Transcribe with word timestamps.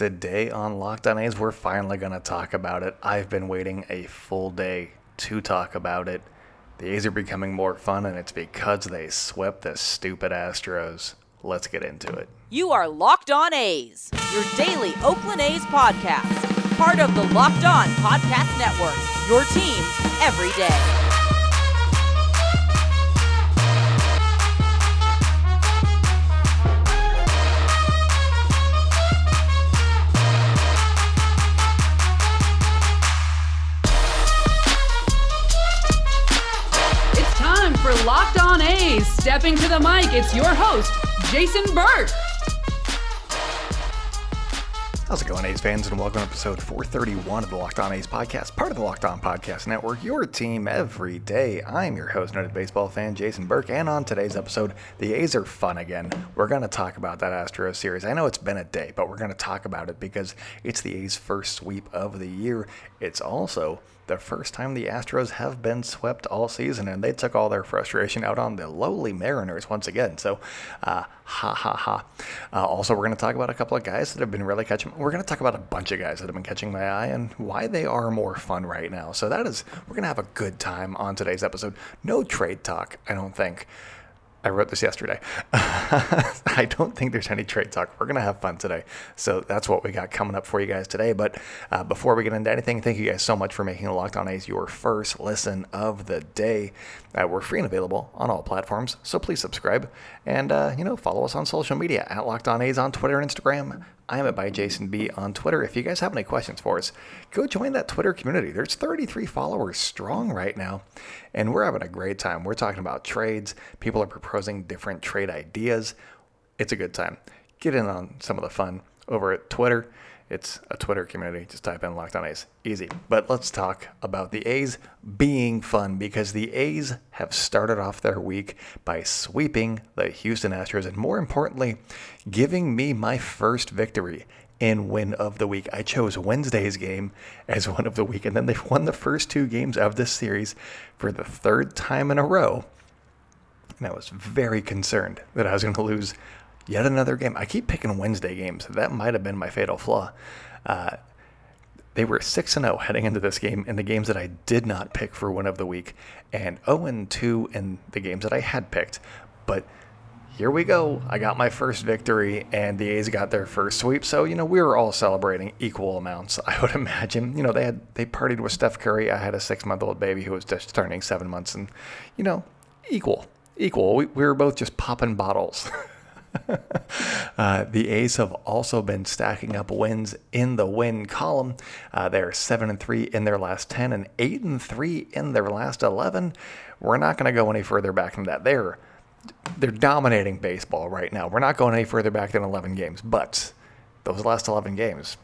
Today 0.00 0.48
on 0.48 0.78
Locked 0.78 1.06
On 1.06 1.18
A's, 1.18 1.38
we're 1.38 1.52
finally 1.52 1.98
going 1.98 2.12
to 2.12 2.20
talk 2.20 2.54
about 2.54 2.82
it. 2.82 2.96
I've 3.02 3.28
been 3.28 3.48
waiting 3.48 3.84
a 3.90 4.04
full 4.04 4.48
day 4.50 4.92
to 5.18 5.42
talk 5.42 5.74
about 5.74 6.08
it. 6.08 6.22
The 6.78 6.86
A's 6.86 7.04
are 7.04 7.10
becoming 7.10 7.52
more 7.52 7.74
fun, 7.74 8.06
and 8.06 8.16
it's 8.16 8.32
because 8.32 8.86
they 8.86 9.10
swept 9.10 9.60
the 9.60 9.76
stupid 9.76 10.32
Astros. 10.32 11.16
Let's 11.42 11.66
get 11.66 11.84
into 11.84 12.10
it. 12.14 12.30
You 12.48 12.70
are 12.70 12.88
Locked 12.88 13.30
On 13.30 13.52
A's, 13.52 14.10
your 14.32 14.44
daily 14.56 14.94
Oakland 15.04 15.42
A's 15.42 15.60
podcast, 15.66 16.78
part 16.78 16.98
of 16.98 17.14
the 17.14 17.24
Locked 17.34 17.66
On 17.66 17.86
Podcast 17.96 18.58
Network, 18.58 18.96
your 19.28 19.44
team 19.52 19.84
every 20.22 20.50
day. 20.52 20.99
Stepping 39.20 39.54
to 39.54 39.68
the 39.68 39.78
mic, 39.78 40.14
it's 40.14 40.34
your 40.34 40.48
host, 40.48 40.90
Jason 41.30 41.62
Burke. 41.74 42.08
How's 45.06 45.20
it 45.20 45.28
going, 45.28 45.44
A's 45.44 45.60
fans, 45.60 45.88
and 45.88 45.98
welcome 45.98 46.22
to 46.22 46.26
episode 46.26 46.62
431 46.62 47.44
of 47.44 47.50
the 47.50 47.56
Locked 47.56 47.80
On 47.80 47.92
A's 47.92 48.06
podcast, 48.06 48.56
part 48.56 48.70
of 48.70 48.78
the 48.78 48.82
Locked 48.82 49.04
On 49.04 49.20
Podcast 49.20 49.66
Network, 49.66 50.02
your 50.02 50.24
team 50.24 50.66
every 50.66 51.18
day. 51.18 51.62
I'm 51.64 51.98
your 51.98 52.06
host, 52.06 52.34
noted 52.34 52.54
baseball 52.54 52.88
fan 52.88 53.14
Jason 53.14 53.46
Burke, 53.46 53.68
and 53.68 53.90
on 53.90 54.06
today's 54.06 54.36
episode, 54.36 54.72
the 54.96 55.12
A's 55.12 55.34
are 55.34 55.44
fun 55.44 55.76
again. 55.76 56.10
We're 56.34 56.48
going 56.48 56.62
to 56.62 56.68
talk 56.68 56.96
about 56.96 57.18
that 57.18 57.32
Astros 57.32 57.76
series. 57.76 58.06
I 58.06 58.14
know 58.14 58.24
it's 58.24 58.38
been 58.38 58.56
a 58.56 58.64
day, 58.64 58.94
but 58.96 59.10
we're 59.10 59.18
going 59.18 59.32
to 59.32 59.36
talk 59.36 59.66
about 59.66 59.90
it 59.90 60.00
because 60.00 60.34
it's 60.64 60.80
the 60.80 60.96
A's 60.96 61.16
first 61.16 61.56
sweep 61.56 61.86
of 61.92 62.20
the 62.20 62.28
year. 62.28 62.66
It's 63.00 63.20
also 63.20 63.80
the 64.10 64.18
first 64.18 64.52
time 64.52 64.74
the 64.74 64.86
Astros 64.86 65.30
have 65.30 65.62
been 65.62 65.84
swept 65.84 66.26
all 66.26 66.48
season, 66.48 66.88
and 66.88 67.02
they 67.02 67.12
took 67.12 67.36
all 67.36 67.48
their 67.48 67.62
frustration 67.62 68.24
out 68.24 68.38
on 68.40 68.56
the 68.56 68.68
lowly 68.68 69.12
Mariners 69.12 69.70
once 69.70 69.86
again. 69.86 70.18
So, 70.18 70.40
uh, 70.82 71.04
ha 71.24 71.54
ha 71.54 71.76
ha. 71.76 72.04
Uh, 72.52 72.66
also, 72.66 72.94
we're 72.94 73.04
going 73.04 73.16
to 73.16 73.20
talk 73.20 73.36
about 73.36 73.50
a 73.50 73.54
couple 73.54 73.76
of 73.76 73.84
guys 73.84 74.12
that 74.12 74.20
have 74.20 74.32
been 74.32 74.42
really 74.42 74.64
catching. 74.64 74.92
We're 74.98 75.12
going 75.12 75.22
to 75.22 75.28
talk 75.28 75.40
about 75.40 75.54
a 75.54 75.58
bunch 75.58 75.92
of 75.92 76.00
guys 76.00 76.18
that 76.18 76.26
have 76.26 76.34
been 76.34 76.42
catching 76.42 76.72
my 76.72 76.82
eye 76.82 77.06
and 77.06 77.32
why 77.34 77.68
they 77.68 77.86
are 77.86 78.10
more 78.10 78.34
fun 78.34 78.66
right 78.66 78.90
now. 78.90 79.12
So 79.12 79.28
that 79.28 79.46
is, 79.46 79.64
we're 79.86 79.94
going 79.94 80.02
to 80.02 80.08
have 80.08 80.18
a 80.18 80.26
good 80.34 80.58
time 80.58 80.96
on 80.96 81.14
today's 81.14 81.44
episode. 81.44 81.74
No 82.02 82.24
trade 82.24 82.64
talk, 82.64 82.98
I 83.08 83.14
don't 83.14 83.34
think. 83.34 83.68
I 84.42 84.48
wrote 84.48 84.68
this 84.68 84.82
yesterday. 84.82 85.20
I 85.52 86.66
don't 86.68 86.96
think 86.96 87.12
there's 87.12 87.30
any 87.30 87.44
trade 87.44 87.72
talk. 87.72 87.94
We're 87.98 88.06
going 88.06 88.16
to 88.16 88.22
have 88.22 88.40
fun 88.40 88.56
today. 88.56 88.84
So 89.16 89.40
that's 89.40 89.68
what 89.68 89.84
we 89.84 89.92
got 89.92 90.10
coming 90.10 90.34
up 90.34 90.46
for 90.46 90.60
you 90.60 90.66
guys 90.66 90.88
today. 90.88 91.12
But 91.12 91.40
uh, 91.70 91.84
before 91.84 92.14
we 92.14 92.24
get 92.24 92.32
into 92.32 92.50
anything, 92.50 92.80
thank 92.80 92.98
you 92.98 93.10
guys 93.10 93.22
so 93.22 93.36
much 93.36 93.54
for 93.54 93.64
making 93.64 93.88
Locked 93.90 94.16
On 94.16 94.28
A's 94.28 94.48
your 94.48 94.66
first 94.66 95.20
listen 95.20 95.66
of 95.72 96.06
the 96.06 96.20
day. 96.20 96.72
Uh, 97.14 97.26
we're 97.26 97.40
free 97.40 97.58
and 97.58 97.66
available 97.66 98.10
on 98.14 98.30
all 98.30 98.42
platforms, 98.42 98.96
so 99.02 99.18
please 99.18 99.40
subscribe 99.40 99.90
and 100.26 100.52
uh, 100.52 100.72
you 100.78 100.84
know 100.84 100.96
follow 100.96 101.24
us 101.24 101.34
on 101.34 101.44
social 101.44 101.76
media 101.76 102.06
at 102.08 102.26
Locked 102.26 102.46
On 102.46 102.62
A's 102.62 102.78
on 102.78 102.92
Twitter 102.92 103.20
and 103.20 103.28
Instagram. 103.28 103.84
I 104.08 104.18
am 104.18 104.26
at 104.26 104.34
by 104.36 104.50
Jason 104.50 104.88
B 104.88 105.10
on 105.10 105.32
Twitter. 105.32 105.62
If 105.62 105.76
you 105.76 105.82
guys 105.82 106.00
have 106.00 106.12
any 106.12 106.24
questions 106.24 106.60
for 106.60 106.78
us, 106.78 106.92
go 107.30 107.46
join 107.46 107.72
that 107.72 107.88
Twitter 107.88 108.12
community. 108.12 108.50
There's 108.50 108.74
33 108.74 109.26
followers 109.26 109.78
strong 109.78 110.30
right 110.30 110.56
now, 110.56 110.82
and 111.34 111.52
we're 111.52 111.64
having 111.64 111.82
a 111.82 111.88
great 111.88 112.18
time. 112.18 112.44
We're 112.44 112.54
talking 112.54 112.80
about 112.80 113.04
trades. 113.04 113.54
People 113.78 114.02
are 114.02 114.06
proposing 114.06 114.64
different 114.64 115.02
trade 115.02 115.30
ideas. 115.30 115.94
It's 116.58 116.72
a 116.72 116.76
good 116.76 116.94
time. 116.94 117.18
Get 117.60 117.74
in 117.74 117.86
on 117.86 118.16
some 118.20 118.36
of 118.36 118.42
the 118.42 118.50
fun 118.50 118.82
over 119.08 119.32
at 119.32 119.50
Twitter. 119.50 119.88
It's 120.30 120.60
a 120.70 120.76
Twitter 120.76 121.04
community. 121.04 121.44
Just 121.44 121.64
type 121.64 121.82
in 121.82 121.96
Locked 121.96 122.14
On 122.14 122.24
A's. 122.24 122.46
Easy. 122.62 122.88
But 123.08 123.28
let's 123.28 123.50
talk 123.50 123.88
about 124.00 124.30
the 124.30 124.46
A's 124.46 124.78
being 125.16 125.60
fun 125.60 125.96
because 125.96 126.32
the 126.32 126.52
A's 126.54 126.94
have 127.10 127.34
started 127.34 127.80
off 127.80 128.00
their 128.00 128.20
week 128.20 128.56
by 128.84 129.02
sweeping 129.02 129.80
the 129.96 130.08
Houston 130.08 130.52
Astros 130.52 130.86
and, 130.86 130.96
more 130.96 131.18
importantly, 131.18 131.78
giving 132.30 132.76
me 132.76 132.92
my 132.92 133.18
first 133.18 133.70
victory 133.70 134.24
in 134.60 134.88
win 134.88 135.14
of 135.14 135.38
the 135.38 135.48
week. 135.48 135.68
I 135.72 135.82
chose 135.82 136.16
Wednesday's 136.16 136.76
game 136.76 137.10
as 137.48 137.68
one 137.68 137.86
of 137.86 137.96
the 137.96 138.04
week, 138.04 138.24
and 138.24 138.36
then 138.36 138.46
they've 138.46 138.70
won 138.70 138.84
the 138.84 138.92
first 138.92 139.30
two 139.30 139.48
games 139.48 139.76
of 139.76 139.96
this 139.96 140.12
series 140.12 140.54
for 140.96 141.10
the 141.10 141.24
third 141.24 141.74
time 141.74 142.12
in 142.12 142.18
a 142.18 142.24
row. 142.24 142.64
And 143.78 143.88
I 143.88 143.92
was 143.92 144.10
very 144.10 144.60
concerned 144.62 145.22
that 145.34 145.46
I 145.46 145.54
was 145.54 145.62
going 145.62 145.74
to 145.74 145.82
lose 145.82 146.14
yet 146.70 146.86
another 146.86 147.16
game. 147.16 147.36
I 147.36 147.44
keep 147.44 147.66
picking 147.66 147.98
Wednesday 147.98 148.36
games. 148.36 148.66
That 148.70 148.92
might 148.92 149.12
have 149.14 149.24
been 149.24 149.36
my 149.36 149.50
fatal 149.50 149.76
flaw. 149.76 150.12
Uh, 150.64 150.96
they 151.94 152.04
were 152.04 152.20
6 152.20 152.52
0 152.52 152.76
heading 152.78 153.04
into 153.04 153.18
this 153.18 153.38
game 153.38 153.64
in 153.66 153.74
the 153.74 153.82
games 153.82 154.06
that 154.06 154.16
I 154.16 154.28
did 154.46 154.64
not 154.64 154.94
pick 154.94 155.14
for 155.14 155.30
win 155.32 155.46
of 155.46 155.58
the 155.58 155.66
week, 155.66 155.96
and 156.32 156.60
0 156.64 157.06
2 157.10 157.50
in 157.52 157.78
the 157.90 158.00
games 158.00 158.22
that 158.22 158.32
I 158.32 158.40
had 158.40 158.70
picked. 158.70 159.00
But 159.46 159.66
here 160.38 160.50
we 160.50 160.62
go. 160.62 161.02
I 161.08 161.18
got 161.18 161.36
my 161.36 161.50
first 161.50 161.84
victory, 161.84 162.46
and 162.52 162.78
the 162.78 162.88
A's 162.88 163.08
got 163.08 163.32
their 163.32 163.46
first 163.46 163.80
sweep. 163.80 164.04
So 164.04 164.22
you 164.22 164.36
know 164.36 164.44
we 164.44 164.62
were 164.62 164.76
all 164.76 164.92
celebrating 164.92 165.52
equal 165.58 165.98
amounts. 165.98 166.38
I 166.46 166.60
would 166.62 166.70
imagine. 166.70 167.36
You 167.36 167.42
know 167.42 167.52
they 167.52 167.64
had 167.64 167.80
they 167.94 168.06
partied 168.06 168.38
with 168.38 168.52
Steph 168.52 168.78
Curry. 168.78 169.10
I 169.10 169.16
had 169.16 169.34
a 169.34 169.40
six 169.40 169.66
month 169.66 169.82
old 169.82 169.98
baby 169.98 170.22
who 170.22 170.32
was 170.32 170.44
just 170.44 170.72
turning 170.72 171.02
seven 171.02 171.28
months, 171.28 171.56
and 171.56 171.68
you 172.16 172.22
know 172.22 172.44
equal, 172.88 173.26
equal. 173.56 173.96
We, 173.96 174.06
we 174.06 174.24
were 174.24 174.34
both 174.34 174.54
just 174.54 174.76
popping 174.76 175.16
bottles. 175.16 175.68
uh, 177.38 177.64
the 177.64 177.88
A's 177.88 178.16
have 178.16 178.32
also 178.32 178.82
been 178.82 179.04
stacking 179.04 179.56
up 179.56 179.70
wins 179.70 180.14
in 180.32 180.56
the 180.56 180.66
win 180.66 181.06
column. 181.06 181.56
Uh, 181.92 182.08
they're 182.08 182.32
seven 182.32 182.70
and 182.70 182.78
three 182.78 183.04
in 183.04 183.24
their 183.24 183.38
last 183.38 183.70
ten, 183.70 183.92
and 183.92 184.08
eight 184.18 184.42
and 184.42 184.60
three 184.60 185.08
in 185.12 185.32
their 185.32 185.50
last 185.50 185.82
eleven. 185.82 186.32
We're 186.80 186.96
not 186.96 187.18
going 187.18 187.32
to 187.32 187.38
go 187.38 187.50
any 187.50 187.62
further 187.62 187.92
back 187.92 188.14
than 188.14 188.24
that. 188.24 188.44
They're 188.44 188.78
they're 189.58 189.70
dominating 189.70 190.38
baseball 190.38 190.88
right 190.88 191.12
now. 191.12 191.28
We're 191.28 191.40
not 191.40 191.56
going 191.56 191.74
any 191.74 191.84
further 191.84 192.10
back 192.10 192.32
than 192.32 192.42
11 192.42 192.74
games, 192.74 193.02
but 193.02 193.52
those 194.04 194.24
last 194.24 194.48
11 194.48 194.76
games, 194.76 195.18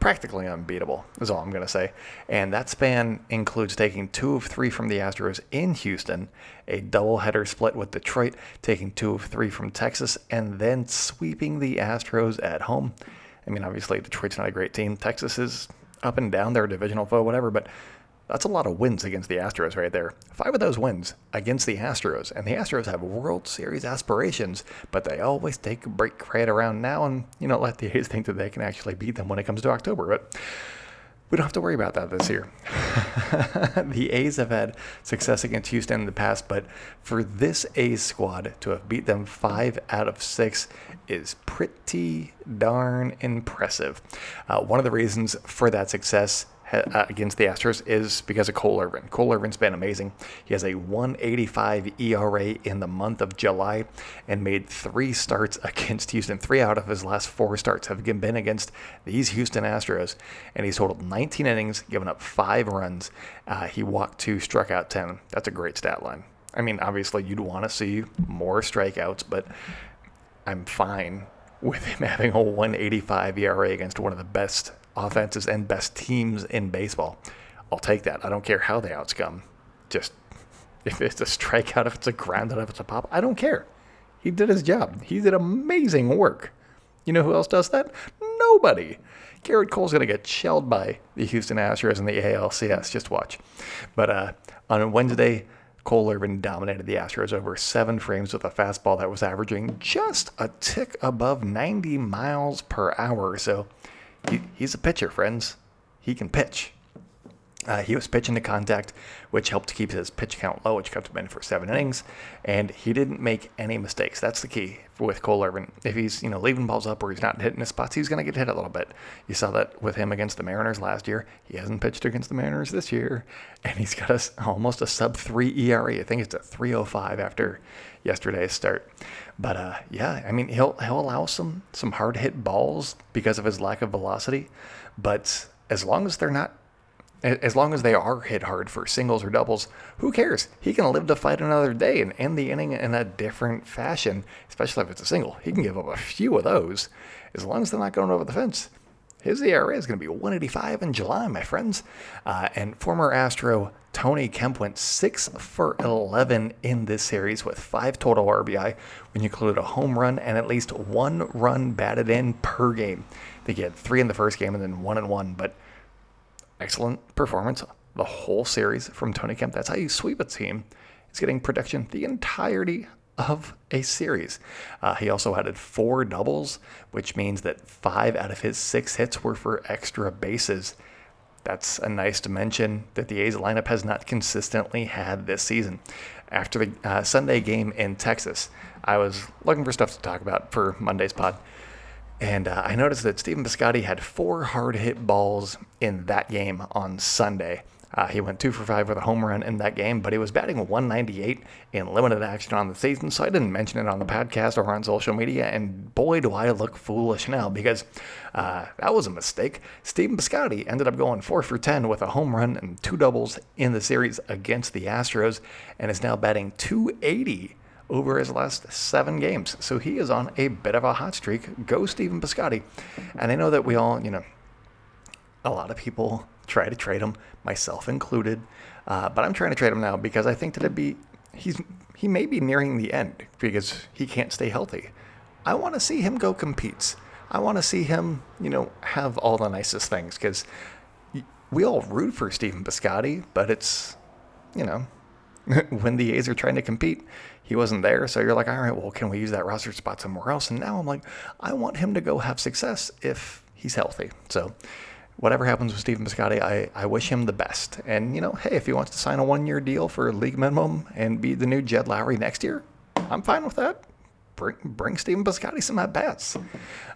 practically 0.00 0.46
unbeatable, 0.46 1.04
is 1.20 1.30
all 1.30 1.38
I'm 1.38 1.50
going 1.50 1.64
to 1.64 1.68
say. 1.68 1.92
And 2.28 2.52
that 2.52 2.68
span 2.68 3.20
includes 3.30 3.76
taking 3.76 4.08
two 4.08 4.34
of 4.34 4.44
three 4.44 4.70
from 4.70 4.88
the 4.88 4.98
Astros 4.98 5.40
in 5.50 5.74
Houston, 5.74 6.28
a 6.68 6.80
doubleheader 6.80 7.46
split 7.46 7.74
with 7.74 7.90
Detroit, 7.90 8.34
taking 8.62 8.92
two 8.92 9.14
of 9.14 9.24
three 9.24 9.50
from 9.50 9.70
Texas, 9.70 10.18
and 10.30 10.58
then 10.58 10.86
sweeping 10.86 11.58
the 11.58 11.76
Astros 11.76 12.42
at 12.42 12.62
home. 12.62 12.94
I 13.46 13.50
mean, 13.50 13.64
obviously, 13.64 14.00
Detroit's 14.00 14.38
not 14.38 14.48
a 14.48 14.52
great 14.52 14.74
team. 14.74 14.96
Texas 14.96 15.38
is 15.38 15.68
up 16.02 16.18
and 16.18 16.30
down, 16.30 16.52
they're 16.52 16.64
a 16.64 16.68
divisional 16.68 17.06
foe, 17.06 17.22
whatever, 17.22 17.50
but 17.50 17.66
that's 18.28 18.44
a 18.44 18.48
lot 18.48 18.66
of 18.66 18.78
wins 18.78 19.04
against 19.04 19.28
the 19.28 19.36
Astros 19.36 19.76
right 19.76 19.92
there. 19.92 20.12
Five 20.32 20.54
of 20.54 20.60
those 20.60 20.78
wins 20.78 21.14
against 21.32 21.66
the 21.66 21.76
Astros, 21.76 22.32
and 22.32 22.46
the 22.46 22.52
Astros 22.52 22.86
have 22.86 23.02
World 23.02 23.46
Series 23.46 23.84
aspirations, 23.84 24.64
but 24.90 25.04
they 25.04 25.20
always 25.20 25.56
take 25.56 25.86
a 25.86 25.88
break 25.88 26.34
right 26.34 26.48
around 26.48 26.82
now 26.82 27.04
and, 27.04 27.24
you 27.38 27.46
know, 27.46 27.58
let 27.58 27.78
the 27.78 27.96
A's 27.96 28.08
think 28.08 28.26
that 28.26 28.34
they 28.36 28.50
can 28.50 28.62
actually 28.62 28.94
beat 28.94 29.14
them 29.14 29.28
when 29.28 29.38
it 29.38 29.44
comes 29.44 29.62
to 29.62 29.70
October. 29.70 30.06
But 30.06 30.36
we 31.30 31.36
don't 31.36 31.44
have 31.44 31.52
to 31.54 31.60
worry 31.60 31.74
about 31.74 31.94
that 31.94 32.10
this 32.10 32.30
year. 32.30 32.48
the 33.84 34.10
A's 34.12 34.36
have 34.36 34.50
had 34.50 34.76
success 35.02 35.42
against 35.42 35.70
Houston 35.70 36.00
in 36.00 36.06
the 36.06 36.12
past, 36.12 36.46
but 36.46 36.66
for 37.02 37.24
this 37.24 37.66
A's 37.74 38.02
squad 38.02 38.54
to 38.60 38.70
have 38.70 38.88
beat 38.88 39.06
them 39.06 39.24
five 39.24 39.78
out 39.90 40.06
of 40.06 40.22
six 40.22 40.68
is 41.08 41.34
pretty 41.46 42.32
darn 42.58 43.16
impressive. 43.20 44.00
Uh, 44.48 44.60
one 44.60 44.78
of 44.78 44.84
the 44.84 44.90
reasons 44.90 45.36
for 45.44 45.68
that 45.70 45.90
success 45.90 46.46
against 46.72 47.38
the 47.38 47.44
Astros 47.44 47.86
is 47.86 48.22
because 48.22 48.48
of 48.48 48.54
Cole 48.54 48.80
Irvin. 48.80 49.02
Cole 49.08 49.32
Irvin's 49.32 49.56
been 49.56 49.74
amazing. 49.74 50.12
He 50.44 50.54
has 50.54 50.64
a 50.64 50.74
185 50.74 52.00
ERA 52.00 52.44
in 52.64 52.80
the 52.80 52.86
month 52.86 53.20
of 53.20 53.36
July 53.36 53.84
and 54.26 54.42
made 54.42 54.68
three 54.68 55.12
starts 55.12 55.58
against 55.64 56.10
Houston. 56.10 56.38
Three 56.38 56.60
out 56.60 56.78
of 56.78 56.88
his 56.88 57.04
last 57.04 57.28
four 57.28 57.56
starts 57.56 57.86
have 57.86 58.02
been 58.04 58.36
against 58.36 58.72
these 59.04 59.30
Houston 59.30 59.64
Astros, 59.64 60.16
and 60.54 60.64
he's 60.64 60.76
totaled 60.76 61.02
19 61.02 61.46
innings, 61.46 61.82
given 61.82 62.08
up 62.08 62.20
five 62.20 62.68
runs. 62.68 63.10
Uh, 63.46 63.66
he 63.66 63.82
walked 63.82 64.18
two, 64.18 64.40
struck 64.40 64.70
out 64.70 64.90
10. 64.90 65.20
That's 65.30 65.48
a 65.48 65.52
great 65.52 65.78
stat 65.78 66.02
line. 66.02 66.24
I 66.54 66.62
mean, 66.62 66.80
obviously, 66.80 67.22
you'd 67.22 67.40
want 67.40 67.64
to 67.64 67.68
see 67.68 68.04
more 68.26 68.60
strikeouts, 68.62 69.24
but 69.28 69.46
I'm 70.46 70.64
fine 70.64 71.26
with 71.60 71.84
him 71.84 72.06
having 72.06 72.32
a 72.32 72.42
185 72.42 73.38
ERA 73.38 73.70
against 73.70 74.00
one 74.00 74.12
of 74.12 74.18
the 74.18 74.24
best 74.24 74.72
offenses 74.96 75.46
and 75.46 75.68
best 75.68 75.94
teams 75.94 76.44
in 76.44 76.70
baseball. 76.70 77.18
I'll 77.70 77.78
take 77.78 78.02
that. 78.04 78.24
I 78.24 78.28
don't 78.28 78.44
care 78.44 78.58
how 78.58 78.80
they 78.80 78.92
outscome. 78.92 79.42
Just 79.90 80.12
if 80.84 81.00
it's 81.00 81.20
a 81.20 81.24
strikeout, 81.24 81.86
if 81.86 81.96
it's 81.96 82.06
a 82.06 82.12
groundout, 82.12 82.62
if 82.62 82.70
it's 82.70 82.80
a 82.80 82.84
pop, 82.84 83.08
I 83.10 83.20
don't 83.20 83.36
care. 83.36 83.66
He 84.20 84.30
did 84.30 84.48
his 84.48 84.62
job. 84.62 85.02
He 85.02 85.20
did 85.20 85.34
amazing 85.34 86.16
work. 86.16 86.52
You 87.04 87.12
know 87.12 87.22
who 87.22 87.34
else 87.34 87.46
does 87.46 87.68
that? 87.70 87.92
Nobody. 88.20 88.98
Gerrit 89.44 89.70
Cole's 89.70 89.92
going 89.92 90.00
to 90.00 90.06
get 90.06 90.26
shelled 90.26 90.68
by 90.68 90.98
the 91.14 91.24
Houston 91.24 91.56
Astros 91.56 92.00
in 92.00 92.04
the 92.06 92.20
ALCS. 92.20 92.90
Just 92.90 93.10
watch. 93.10 93.38
But 93.94 94.10
uh, 94.10 94.32
on 94.68 94.90
Wednesday, 94.90 95.46
Cole 95.84 96.10
Irvin 96.10 96.40
dominated 96.40 96.84
the 96.84 96.96
Astros 96.96 97.32
over 97.32 97.56
seven 97.56 98.00
frames 98.00 98.32
with 98.32 98.44
a 98.44 98.50
fastball 98.50 98.98
that 98.98 99.08
was 99.08 99.22
averaging 99.22 99.76
just 99.78 100.32
a 100.36 100.50
tick 100.58 100.96
above 101.00 101.44
90 101.44 101.96
miles 101.98 102.62
per 102.62 102.92
hour. 102.98 103.38
So 103.38 103.68
he, 104.30 104.40
he's 104.54 104.74
a 104.74 104.78
pitcher, 104.78 105.10
friends. 105.10 105.56
He 106.00 106.14
can 106.14 106.28
pitch. 106.28 106.72
Uh, 107.66 107.82
he 107.82 107.96
was 107.96 108.06
pitching 108.06 108.36
to 108.36 108.40
contact, 108.40 108.92
which 109.30 109.48
helped 109.48 109.68
to 109.68 109.74
keep 109.74 109.90
his 109.90 110.08
pitch 110.08 110.38
count 110.38 110.64
low, 110.64 110.76
which 110.76 110.92
kept 110.92 111.08
him 111.08 111.16
in 111.18 111.28
for 111.28 111.42
seven 111.42 111.68
innings. 111.68 112.04
And 112.44 112.70
he 112.70 112.92
didn't 112.92 113.20
make 113.20 113.50
any 113.58 113.76
mistakes. 113.76 114.20
That's 114.20 114.40
the 114.40 114.48
key 114.48 114.78
with 114.98 115.22
Cole 115.22 115.44
Irvin. 115.44 115.70
If 115.84 115.94
he's 115.94 116.22
you 116.22 116.30
know 116.30 116.38
leaving 116.38 116.66
balls 116.66 116.86
up 116.86 117.02
or 117.02 117.10
he's 117.10 117.22
not 117.22 117.40
hitting 117.40 117.60
his 117.60 117.68
spots, 117.68 117.94
he's 117.94 118.08
going 118.08 118.18
to 118.18 118.24
get 118.24 118.36
hit 118.36 118.48
a 118.48 118.54
little 118.54 118.70
bit. 118.70 118.88
You 119.28 119.34
saw 119.34 119.50
that 119.52 119.82
with 119.82 119.96
him 119.96 120.12
against 120.12 120.36
the 120.36 120.42
Mariners 120.42 120.80
last 120.80 121.06
year. 121.06 121.26
He 121.44 121.56
hasn't 121.56 121.80
pitched 121.80 122.04
against 122.04 122.28
the 122.28 122.34
Mariners 122.34 122.70
this 122.70 122.92
year, 122.92 123.24
and 123.64 123.78
he's 123.78 123.94
got 123.94 124.10
a, 124.10 124.44
almost 124.44 124.82
a 124.82 124.86
sub 124.86 125.16
three 125.16 125.52
ERA. 125.58 125.98
I 125.98 126.02
think 126.02 126.22
it's 126.22 126.34
a 126.34 126.38
3.05 126.38 127.18
after 127.18 127.60
yesterday's 128.04 128.52
start. 128.52 128.90
But 129.38 129.56
uh, 129.56 129.78
yeah, 129.90 130.24
I 130.26 130.32
mean 130.32 130.48
he'll 130.48 130.72
he'll 130.74 131.00
allow 131.00 131.26
some 131.26 131.62
some 131.72 131.92
hard 131.92 132.16
hit 132.16 132.42
balls 132.42 132.96
because 133.12 133.38
of 133.38 133.44
his 133.44 133.60
lack 133.60 133.82
of 133.82 133.90
velocity, 133.90 134.48
but 134.96 135.46
as 135.68 135.84
long 135.84 136.06
as 136.06 136.16
they're 136.16 136.30
not 136.30 136.56
as 137.26 137.56
long 137.56 137.74
as 137.74 137.82
they 137.82 137.94
are 137.94 138.20
hit 138.20 138.44
hard 138.44 138.70
for 138.70 138.86
singles 138.86 139.24
or 139.24 139.30
doubles, 139.30 139.68
who 139.98 140.12
cares? 140.12 140.48
He 140.60 140.72
can 140.72 140.92
live 140.92 141.06
to 141.08 141.16
fight 141.16 141.40
another 141.40 141.74
day 141.74 142.00
and 142.00 142.14
end 142.18 142.38
the 142.38 142.50
inning 142.50 142.72
in 142.72 142.94
a 142.94 143.04
different 143.04 143.66
fashion, 143.66 144.24
especially 144.48 144.84
if 144.84 144.90
it's 144.90 145.02
a 145.02 145.06
single. 145.06 145.36
He 145.42 145.52
can 145.52 145.62
give 145.62 145.76
up 145.76 145.88
a 145.88 145.96
few 145.96 146.36
of 146.36 146.44
those 146.44 146.88
as 147.34 147.44
long 147.44 147.62
as 147.62 147.70
they're 147.70 147.80
not 147.80 147.92
going 147.92 148.10
over 148.10 148.24
the 148.24 148.32
fence. 148.32 148.70
His 149.22 149.42
ERA 149.42 149.76
is 149.76 149.86
going 149.86 149.98
to 149.98 150.02
be 150.02 150.08
185 150.08 150.82
in 150.82 150.92
July, 150.92 151.26
my 151.26 151.42
friends. 151.42 151.82
Uh, 152.24 152.48
and 152.54 152.76
former 152.76 153.12
Astro 153.12 153.72
Tony 153.92 154.28
Kemp 154.28 154.60
went 154.60 154.78
6 154.78 155.30
for 155.38 155.74
11 155.80 156.52
in 156.62 156.84
this 156.84 157.02
series 157.02 157.44
with 157.44 157.58
five 157.58 157.98
total 157.98 158.26
RBI 158.26 158.76
when 159.12 159.22
you 159.22 159.28
include 159.28 159.58
a 159.58 159.62
home 159.62 159.98
run 159.98 160.18
and 160.20 160.38
at 160.38 160.46
least 160.46 160.70
one 160.70 161.28
run 161.32 161.72
batted 161.72 162.08
in 162.08 162.34
per 162.34 162.72
game. 162.72 163.04
They 163.46 163.54
get 163.54 163.74
three 163.74 164.00
in 164.00 164.06
the 164.06 164.14
first 164.14 164.38
game 164.38 164.54
and 164.54 164.62
then 164.62 164.82
one 164.82 164.98
and 164.98 165.08
one, 165.08 165.34
but 165.34 165.56
excellent 166.60 167.14
performance 167.14 167.62
the 167.96 168.04
whole 168.04 168.44
series 168.44 168.88
from 168.88 169.12
Tony 169.12 169.34
Kemp. 169.34 169.54
That's 169.54 169.68
how 169.68 169.76
you 169.76 169.88
sweep 169.88 170.20
a 170.20 170.24
team. 170.24 170.64
He's 171.08 171.20
getting 171.20 171.40
production 171.40 171.88
the 171.90 172.04
entirety 172.04 172.86
of 173.18 173.54
a 173.70 173.82
series. 173.82 174.38
Uh, 174.82 174.94
he 174.94 175.08
also 175.08 175.34
added 175.34 175.56
four 175.56 176.04
doubles, 176.04 176.58
which 176.90 177.16
means 177.16 177.40
that 177.40 177.66
five 177.66 178.14
out 178.14 178.30
of 178.30 178.42
his 178.42 178.58
six 178.58 178.96
hits 178.96 179.24
were 179.24 179.34
for 179.34 179.62
extra 179.66 180.12
bases. 180.12 180.76
That's 181.44 181.78
a 181.78 181.88
nice 181.88 182.20
dimension 182.20 182.84
that 182.94 183.08
the 183.08 183.20
A's 183.20 183.36
lineup 183.36 183.68
has 183.68 183.84
not 183.84 184.06
consistently 184.06 184.84
had 184.84 185.26
this 185.26 185.42
season. 185.42 185.80
After 186.30 186.66
the 186.66 186.72
uh, 186.84 187.02
Sunday 187.04 187.40
game 187.40 187.72
in 187.72 187.96
Texas, 187.96 188.50
I 188.84 188.98
was 188.98 189.22
looking 189.44 189.64
for 189.64 189.72
stuff 189.72 189.92
to 189.92 190.00
talk 190.00 190.20
about 190.20 190.52
for 190.52 190.76
Monday's 190.80 191.12
pod. 191.12 191.38
And 192.20 192.48
uh, 192.48 192.62
I 192.64 192.76
noticed 192.76 193.02
that 193.02 193.18
Stephen 193.18 193.44
Piscotty 193.44 193.82
had 193.82 194.02
four 194.02 194.44
hard 194.44 194.76
hit 194.76 195.06
balls 195.06 195.58
in 195.80 196.06
that 196.06 196.30
game 196.30 196.62
on 196.72 196.98
Sunday. 196.98 197.62
Uh, 197.94 198.06
he 198.06 198.20
went 198.20 198.38
two 198.38 198.52
for 198.52 198.64
five 198.64 198.88
with 198.88 198.98
a 198.98 199.02
home 199.02 199.24
run 199.24 199.42
in 199.42 199.56
that 199.58 199.74
game, 199.74 200.00
but 200.00 200.12
he 200.12 200.18
was 200.18 200.30
batting 200.30 200.58
198 200.68 201.40
in 201.72 201.94
limited 201.94 202.22
action 202.22 202.52
on 202.52 202.68
the 202.68 202.74
season, 202.74 203.10
so 203.10 203.24
I 203.24 203.30
didn't 203.30 203.52
mention 203.52 203.80
it 203.80 203.88
on 203.88 203.98
the 203.98 204.04
podcast 204.04 204.58
or 204.58 204.70
on 204.70 204.82
social 204.82 205.14
media. 205.14 205.46
And 205.46 205.94
boy, 205.94 206.20
do 206.20 206.32
I 206.32 206.50
look 206.50 206.76
foolish 206.76 207.28
now 207.28 207.48
because 207.48 207.84
uh, 208.34 208.66
that 208.78 208.92
was 208.92 209.06
a 209.06 209.10
mistake. 209.10 209.60
Stephen 209.82 210.16
Piscotty 210.16 210.68
ended 210.68 210.88
up 210.88 210.96
going 210.96 211.22
four 211.22 211.42
for 211.42 211.56
10 211.56 211.88
with 211.88 212.02
a 212.02 212.08
home 212.08 212.36
run 212.36 212.56
and 212.58 212.82
two 212.82 212.96
doubles 212.96 213.38
in 213.56 213.72
the 213.72 213.80
series 213.80 214.20
against 214.28 214.72
the 214.72 214.86
Astros, 214.86 215.40
and 215.78 215.90
is 215.90 216.02
now 216.02 216.16
batting 216.16 216.52
280 216.58 217.56
over 217.88 218.18
his 218.18 218.30
last 218.30 218.70
seven 218.72 219.20
games. 219.20 219.56
So 219.60 219.78
he 219.78 219.98
is 219.98 220.10
on 220.10 220.30
a 220.36 220.48
bit 220.48 220.74
of 220.74 220.84
a 220.84 220.94
hot 220.94 221.14
streak. 221.14 221.66
Go 221.66 221.86
Stephen 221.86 222.20
Piscotty. 222.20 222.62
And 223.18 223.30
I 223.30 223.36
know 223.36 223.50
that 223.50 223.64
we 223.64 223.74
all, 223.74 224.00
you 224.00 224.10
know, 224.10 224.24
a 225.44 225.50
lot 225.50 225.70
of 225.70 225.76
people 225.76 226.26
try 226.46 226.68
to 226.68 226.74
trade 226.74 227.02
him, 227.02 227.14
myself 227.44 227.88
included. 227.88 228.40
Uh, 228.86 229.08
but 229.08 229.24
I'm 229.24 229.32
trying 229.32 229.50
to 229.50 229.56
trade 229.56 229.72
him 229.72 229.80
now 229.80 229.96
because 229.96 230.26
I 230.26 230.34
think 230.34 230.54
that 230.54 230.62
it'd 230.62 230.74
be 230.74 230.96
he's 231.34 231.60
he 231.96 232.08
may 232.08 232.26
be 232.26 232.40
nearing 232.40 232.76
the 232.76 232.92
end 232.92 233.24
because 233.38 233.86
he 233.92 234.06
can't 234.06 234.32
stay 234.32 234.48
healthy. 234.48 234.90
I 235.44 235.54
want 235.54 235.74
to 235.74 235.80
see 235.80 236.02
him 236.02 236.18
go 236.18 236.34
compete. 236.34 236.94
I 237.30 237.38
want 237.38 237.56
to 237.56 237.62
see 237.62 237.84
him, 237.84 238.22
you 238.40 238.50
know, 238.50 238.70
have 238.82 239.16
all 239.18 239.38
the 239.38 239.48
nicest 239.48 239.88
things 239.88 240.16
because 240.16 240.44
we 241.50 241.64
all 241.64 241.82
root 241.82 242.14
for 242.14 242.30
Stephen 242.30 242.64
Piscotty, 242.64 243.24
but 243.32 243.50
it's, 243.50 243.96
you 244.54 244.64
know, 244.64 244.86
when 245.70 245.96
the 245.96 246.14
A's 246.14 246.28
are 246.28 246.34
trying 246.34 246.56
to 246.56 246.62
compete, 246.62 247.02
he 247.42 247.54
wasn't 247.54 247.82
there. 247.82 248.06
So 248.08 248.20
you're 248.20 248.34
like, 248.34 248.48
all 248.48 248.60
right, 248.60 248.76
well, 248.76 248.90
can 248.90 249.08
we 249.08 249.18
use 249.18 249.30
that 249.30 249.46
roster 249.46 249.72
spot 249.72 250.00
somewhere 250.00 250.30
else? 250.30 250.50
And 250.50 250.58
now 250.58 250.78
I'm 250.78 250.86
like, 250.86 251.02
I 251.38 251.52
want 251.52 251.76
him 251.76 251.94
to 251.94 252.00
go 252.00 252.18
have 252.18 252.40
success 252.40 252.90
if 253.02 253.44
he's 253.54 253.74
healthy. 253.74 254.10
So 254.28 254.54
whatever 255.16 255.44
happens 255.44 255.72
with 255.72 255.80
Stephen 255.80 256.04
Piscotty, 256.04 256.40
I, 256.40 256.70
I 256.74 256.86
wish 256.86 257.08
him 257.08 257.26
the 257.26 257.32
best. 257.32 257.80
And, 257.86 258.14
you 258.14 258.20
know, 258.20 258.32
hey, 258.32 258.56
if 258.56 258.66
he 258.66 258.72
wants 258.72 258.90
to 258.92 258.98
sign 258.98 259.18
a 259.18 259.24
one 259.24 259.46
year 259.46 259.60
deal 259.60 259.88
for 259.88 260.12
league 260.12 260.38
minimum 260.38 260.88
and 260.94 261.20
be 261.20 261.34
the 261.34 261.46
new 261.46 261.62
Jed 261.62 261.86
Lowrie 261.86 262.18
next 262.18 262.42
year, 262.42 262.62
I'm 263.10 263.22
fine 263.22 263.44
with 263.44 263.54
that. 263.56 263.82
Bring, 264.34 264.56
bring 264.64 264.98
Stephen 264.98 265.24
Piscotty 265.24 265.62
some 265.62 265.78
at 265.78 265.92
bats. 265.92 266.36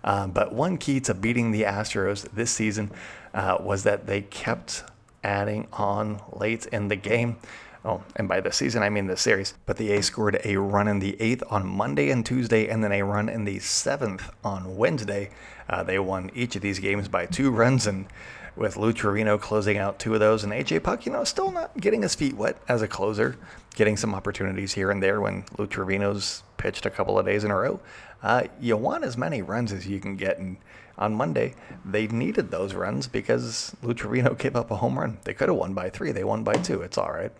Um, 0.04 0.32
but 0.32 0.52
one 0.52 0.76
key 0.76 1.00
to 1.00 1.14
beating 1.14 1.52
the 1.52 1.62
Astros 1.62 2.28
this 2.32 2.50
season 2.50 2.90
uh, 3.32 3.56
was 3.60 3.84
that 3.84 4.06
they 4.06 4.22
kept 4.22 4.82
adding 5.24 5.68
on 5.72 6.20
late 6.32 6.66
in 6.66 6.88
the 6.88 6.96
game. 6.96 7.36
Oh, 7.82 8.02
and 8.16 8.28
by 8.28 8.40
the 8.40 8.52
season, 8.52 8.82
I 8.82 8.90
mean 8.90 9.06
the 9.06 9.16
series. 9.16 9.54
But 9.64 9.78
the 9.78 9.90
A's 9.92 10.06
scored 10.06 10.38
a 10.44 10.56
run 10.56 10.86
in 10.86 10.98
the 10.98 11.18
eighth 11.20 11.42
on 11.48 11.66
Monday 11.66 12.10
and 12.10 12.24
Tuesday, 12.24 12.68
and 12.68 12.84
then 12.84 12.92
a 12.92 13.02
run 13.02 13.28
in 13.28 13.44
the 13.44 13.58
seventh 13.58 14.30
on 14.44 14.76
Wednesday. 14.76 15.30
Uh, 15.68 15.82
they 15.82 15.98
won 15.98 16.30
each 16.34 16.56
of 16.56 16.62
these 16.62 16.78
games 16.78 17.08
by 17.08 17.24
two 17.24 17.50
runs, 17.50 17.86
and 17.86 18.06
with 18.54 18.76
Lou 18.76 18.92
Trivino 18.92 19.40
closing 19.40 19.78
out 19.78 19.98
two 19.98 20.12
of 20.12 20.20
those, 20.20 20.44
and 20.44 20.52
AJ 20.52 20.82
Puk, 20.82 21.06
you 21.06 21.12
know, 21.12 21.24
still 21.24 21.50
not 21.50 21.74
getting 21.80 22.02
his 22.02 22.14
feet 22.14 22.36
wet 22.36 22.58
as 22.68 22.82
a 22.82 22.88
closer, 22.88 23.36
getting 23.74 23.96
some 23.96 24.14
opportunities 24.14 24.74
here 24.74 24.90
and 24.90 25.02
there 25.02 25.20
when 25.22 25.44
Lou 25.56 25.66
Trivino's 25.66 26.42
pitched 26.58 26.84
a 26.84 26.90
couple 26.90 27.18
of 27.18 27.24
days 27.24 27.44
in 27.44 27.50
a 27.50 27.56
row. 27.56 27.80
Uh, 28.22 28.42
you 28.60 28.76
want 28.76 29.04
as 29.04 29.16
many 29.16 29.40
runs 29.40 29.72
as 29.72 29.86
you 29.86 30.00
can 30.00 30.16
get, 30.16 30.38
and 30.38 30.58
on 30.98 31.14
Monday, 31.14 31.54
they 31.82 32.06
needed 32.08 32.50
those 32.50 32.74
runs 32.74 33.06
because 33.06 33.74
Lou 33.82 33.94
gave 33.94 34.54
up 34.54 34.70
a 34.70 34.76
home 34.76 34.98
run. 34.98 35.16
They 35.24 35.32
could 35.32 35.48
have 35.48 35.56
won 35.56 35.72
by 35.72 35.88
three. 35.88 36.12
They 36.12 36.24
won 36.24 36.44
by 36.44 36.54
two. 36.54 36.82
It's 36.82 36.98
all 36.98 37.10
right. 37.10 37.32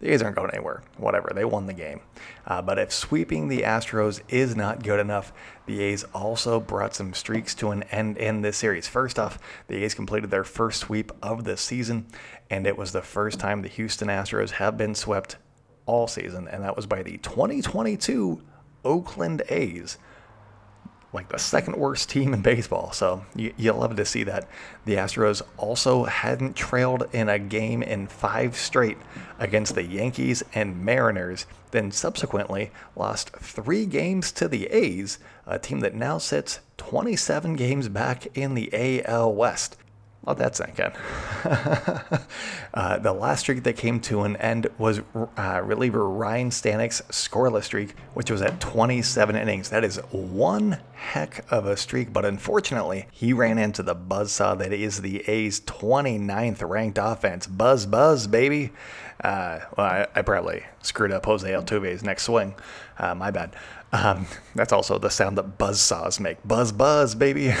The 0.00 0.12
A's 0.12 0.22
aren't 0.22 0.36
going 0.36 0.50
anywhere. 0.50 0.82
Whatever. 0.96 1.32
They 1.34 1.44
won 1.44 1.66
the 1.66 1.72
game. 1.72 2.00
Uh, 2.46 2.60
but 2.62 2.78
if 2.78 2.92
sweeping 2.92 3.48
the 3.48 3.62
Astros 3.62 4.20
is 4.28 4.54
not 4.54 4.82
good 4.82 5.00
enough, 5.00 5.32
the 5.66 5.80
A's 5.80 6.04
also 6.14 6.60
brought 6.60 6.94
some 6.94 7.14
streaks 7.14 7.54
to 7.56 7.70
an 7.70 7.84
end 7.84 8.18
in 8.18 8.42
this 8.42 8.56
series. 8.56 8.88
First 8.88 9.18
off, 9.18 9.38
the 9.68 9.82
A's 9.84 9.94
completed 9.94 10.30
their 10.30 10.44
first 10.44 10.80
sweep 10.80 11.12
of 11.22 11.44
the 11.44 11.56
season, 11.56 12.06
and 12.50 12.66
it 12.66 12.76
was 12.76 12.92
the 12.92 13.02
first 13.02 13.40
time 13.40 13.62
the 13.62 13.68
Houston 13.68 14.08
Astros 14.08 14.52
have 14.52 14.76
been 14.76 14.94
swept 14.94 15.36
all 15.86 16.06
season, 16.06 16.48
and 16.48 16.62
that 16.62 16.76
was 16.76 16.86
by 16.86 17.02
the 17.02 17.18
2022 17.18 18.42
Oakland 18.84 19.42
A's 19.48 19.98
like 21.14 21.28
the 21.28 21.38
second 21.38 21.76
worst 21.76 22.10
team 22.10 22.34
in 22.34 22.42
baseball. 22.42 22.92
So 22.92 23.24
you, 23.34 23.54
you 23.56 23.72
love 23.72 23.96
to 23.96 24.04
see 24.04 24.24
that. 24.24 24.48
The 24.84 24.96
Astros 24.96 25.42
also 25.56 26.04
hadn't 26.04 26.56
trailed 26.56 27.06
in 27.12 27.28
a 27.28 27.38
game 27.38 27.82
in 27.82 28.08
five 28.08 28.56
straight 28.56 28.98
against 29.38 29.76
the 29.76 29.84
Yankees 29.84 30.42
and 30.54 30.84
Mariners, 30.84 31.46
then 31.70 31.92
subsequently 31.92 32.72
lost 32.96 33.30
three 33.36 33.86
games 33.86 34.32
to 34.32 34.48
the 34.48 34.66
A's, 34.66 35.18
a 35.46 35.58
team 35.58 35.80
that 35.80 35.94
now 35.94 36.18
sits 36.18 36.60
27 36.76 37.54
games 37.54 37.88
back 37.88 38.26
in 38.36 38.54
the 38.54 39.04
AL 39.06 39.32
West. 39.32 39.76
Let 40.26 40.38
that 40.38 40.56
sink 40.56 40.78
in. 40.78 40.92
uh, 42.74 42.98
the 42.98 43.12
last 43.12 43.40
streak 43.40 43.62
that 43.64 43.76
came 43.76 44.00
to 44.00 44.22
an 44.22 44.36
end 44.36 44.68
was 44.78 45.02
uh, 45.36 45.60
reliever 45.62 46.08
Ryne 46.08 46.50
Stanek's 46.50 47.02
scoreless 47.10 47.64
streak, 47.64 47.94
which 48.14 48.30
was 48.30 48.40
at 48.40 48.58
27 48.60 49.36
innings. 49.36 49.68
That 49.68 49.84
is 49.84 49.96
one 50.10 50.78
heck 50.94 51.44
of 51.52 51.66
a 51.66 51.76
streak, 51.76 52.12
but 52.12 52.24
unfortunately, 52.24 53.06
he 53.12 53.34
ran 53.34 53.58
into 53.58 53.82
the 53.82 53.94
buzzsaw 53.94 54.56
that 54.58 54.72
is 54.72 55.02
the 55.02 55.28
A's 55.28 55.60
29th 55.60 56.66
ranked 56.66 56.98
offense. 57.00 57.46
Buzz, 57.46 57.84
buzz, 57.84 58.26
baby. 58.26 58.72
Uh, 59.22 59.60
well, 59.76 59.86
I, 59.86 60.06
I, 60.14 60.22
probably 60.22 60.64
screwed 60.82 61.12
up 61.12 61.24
Jose 61.24 61.48
Altuve's 61.48 62.02
next 62.02 62.24
swing. 62.24 62.54
Uh, 62.98 63.14
my 63.14 63.30
bad. 63.30 63.54
Um, 63.94 64.26
that's 64.56 64.72
also 64.72 64.98
the 64.98 65.08
sound 65.08 65.38
that 65.38 65.56
buzz 65.56 65.80
saws 65.80 66.18
make. 66.18 66.42
Buzz, 66.44 66.72
buzz, 66.72 67.14
baby. 67.14 67.54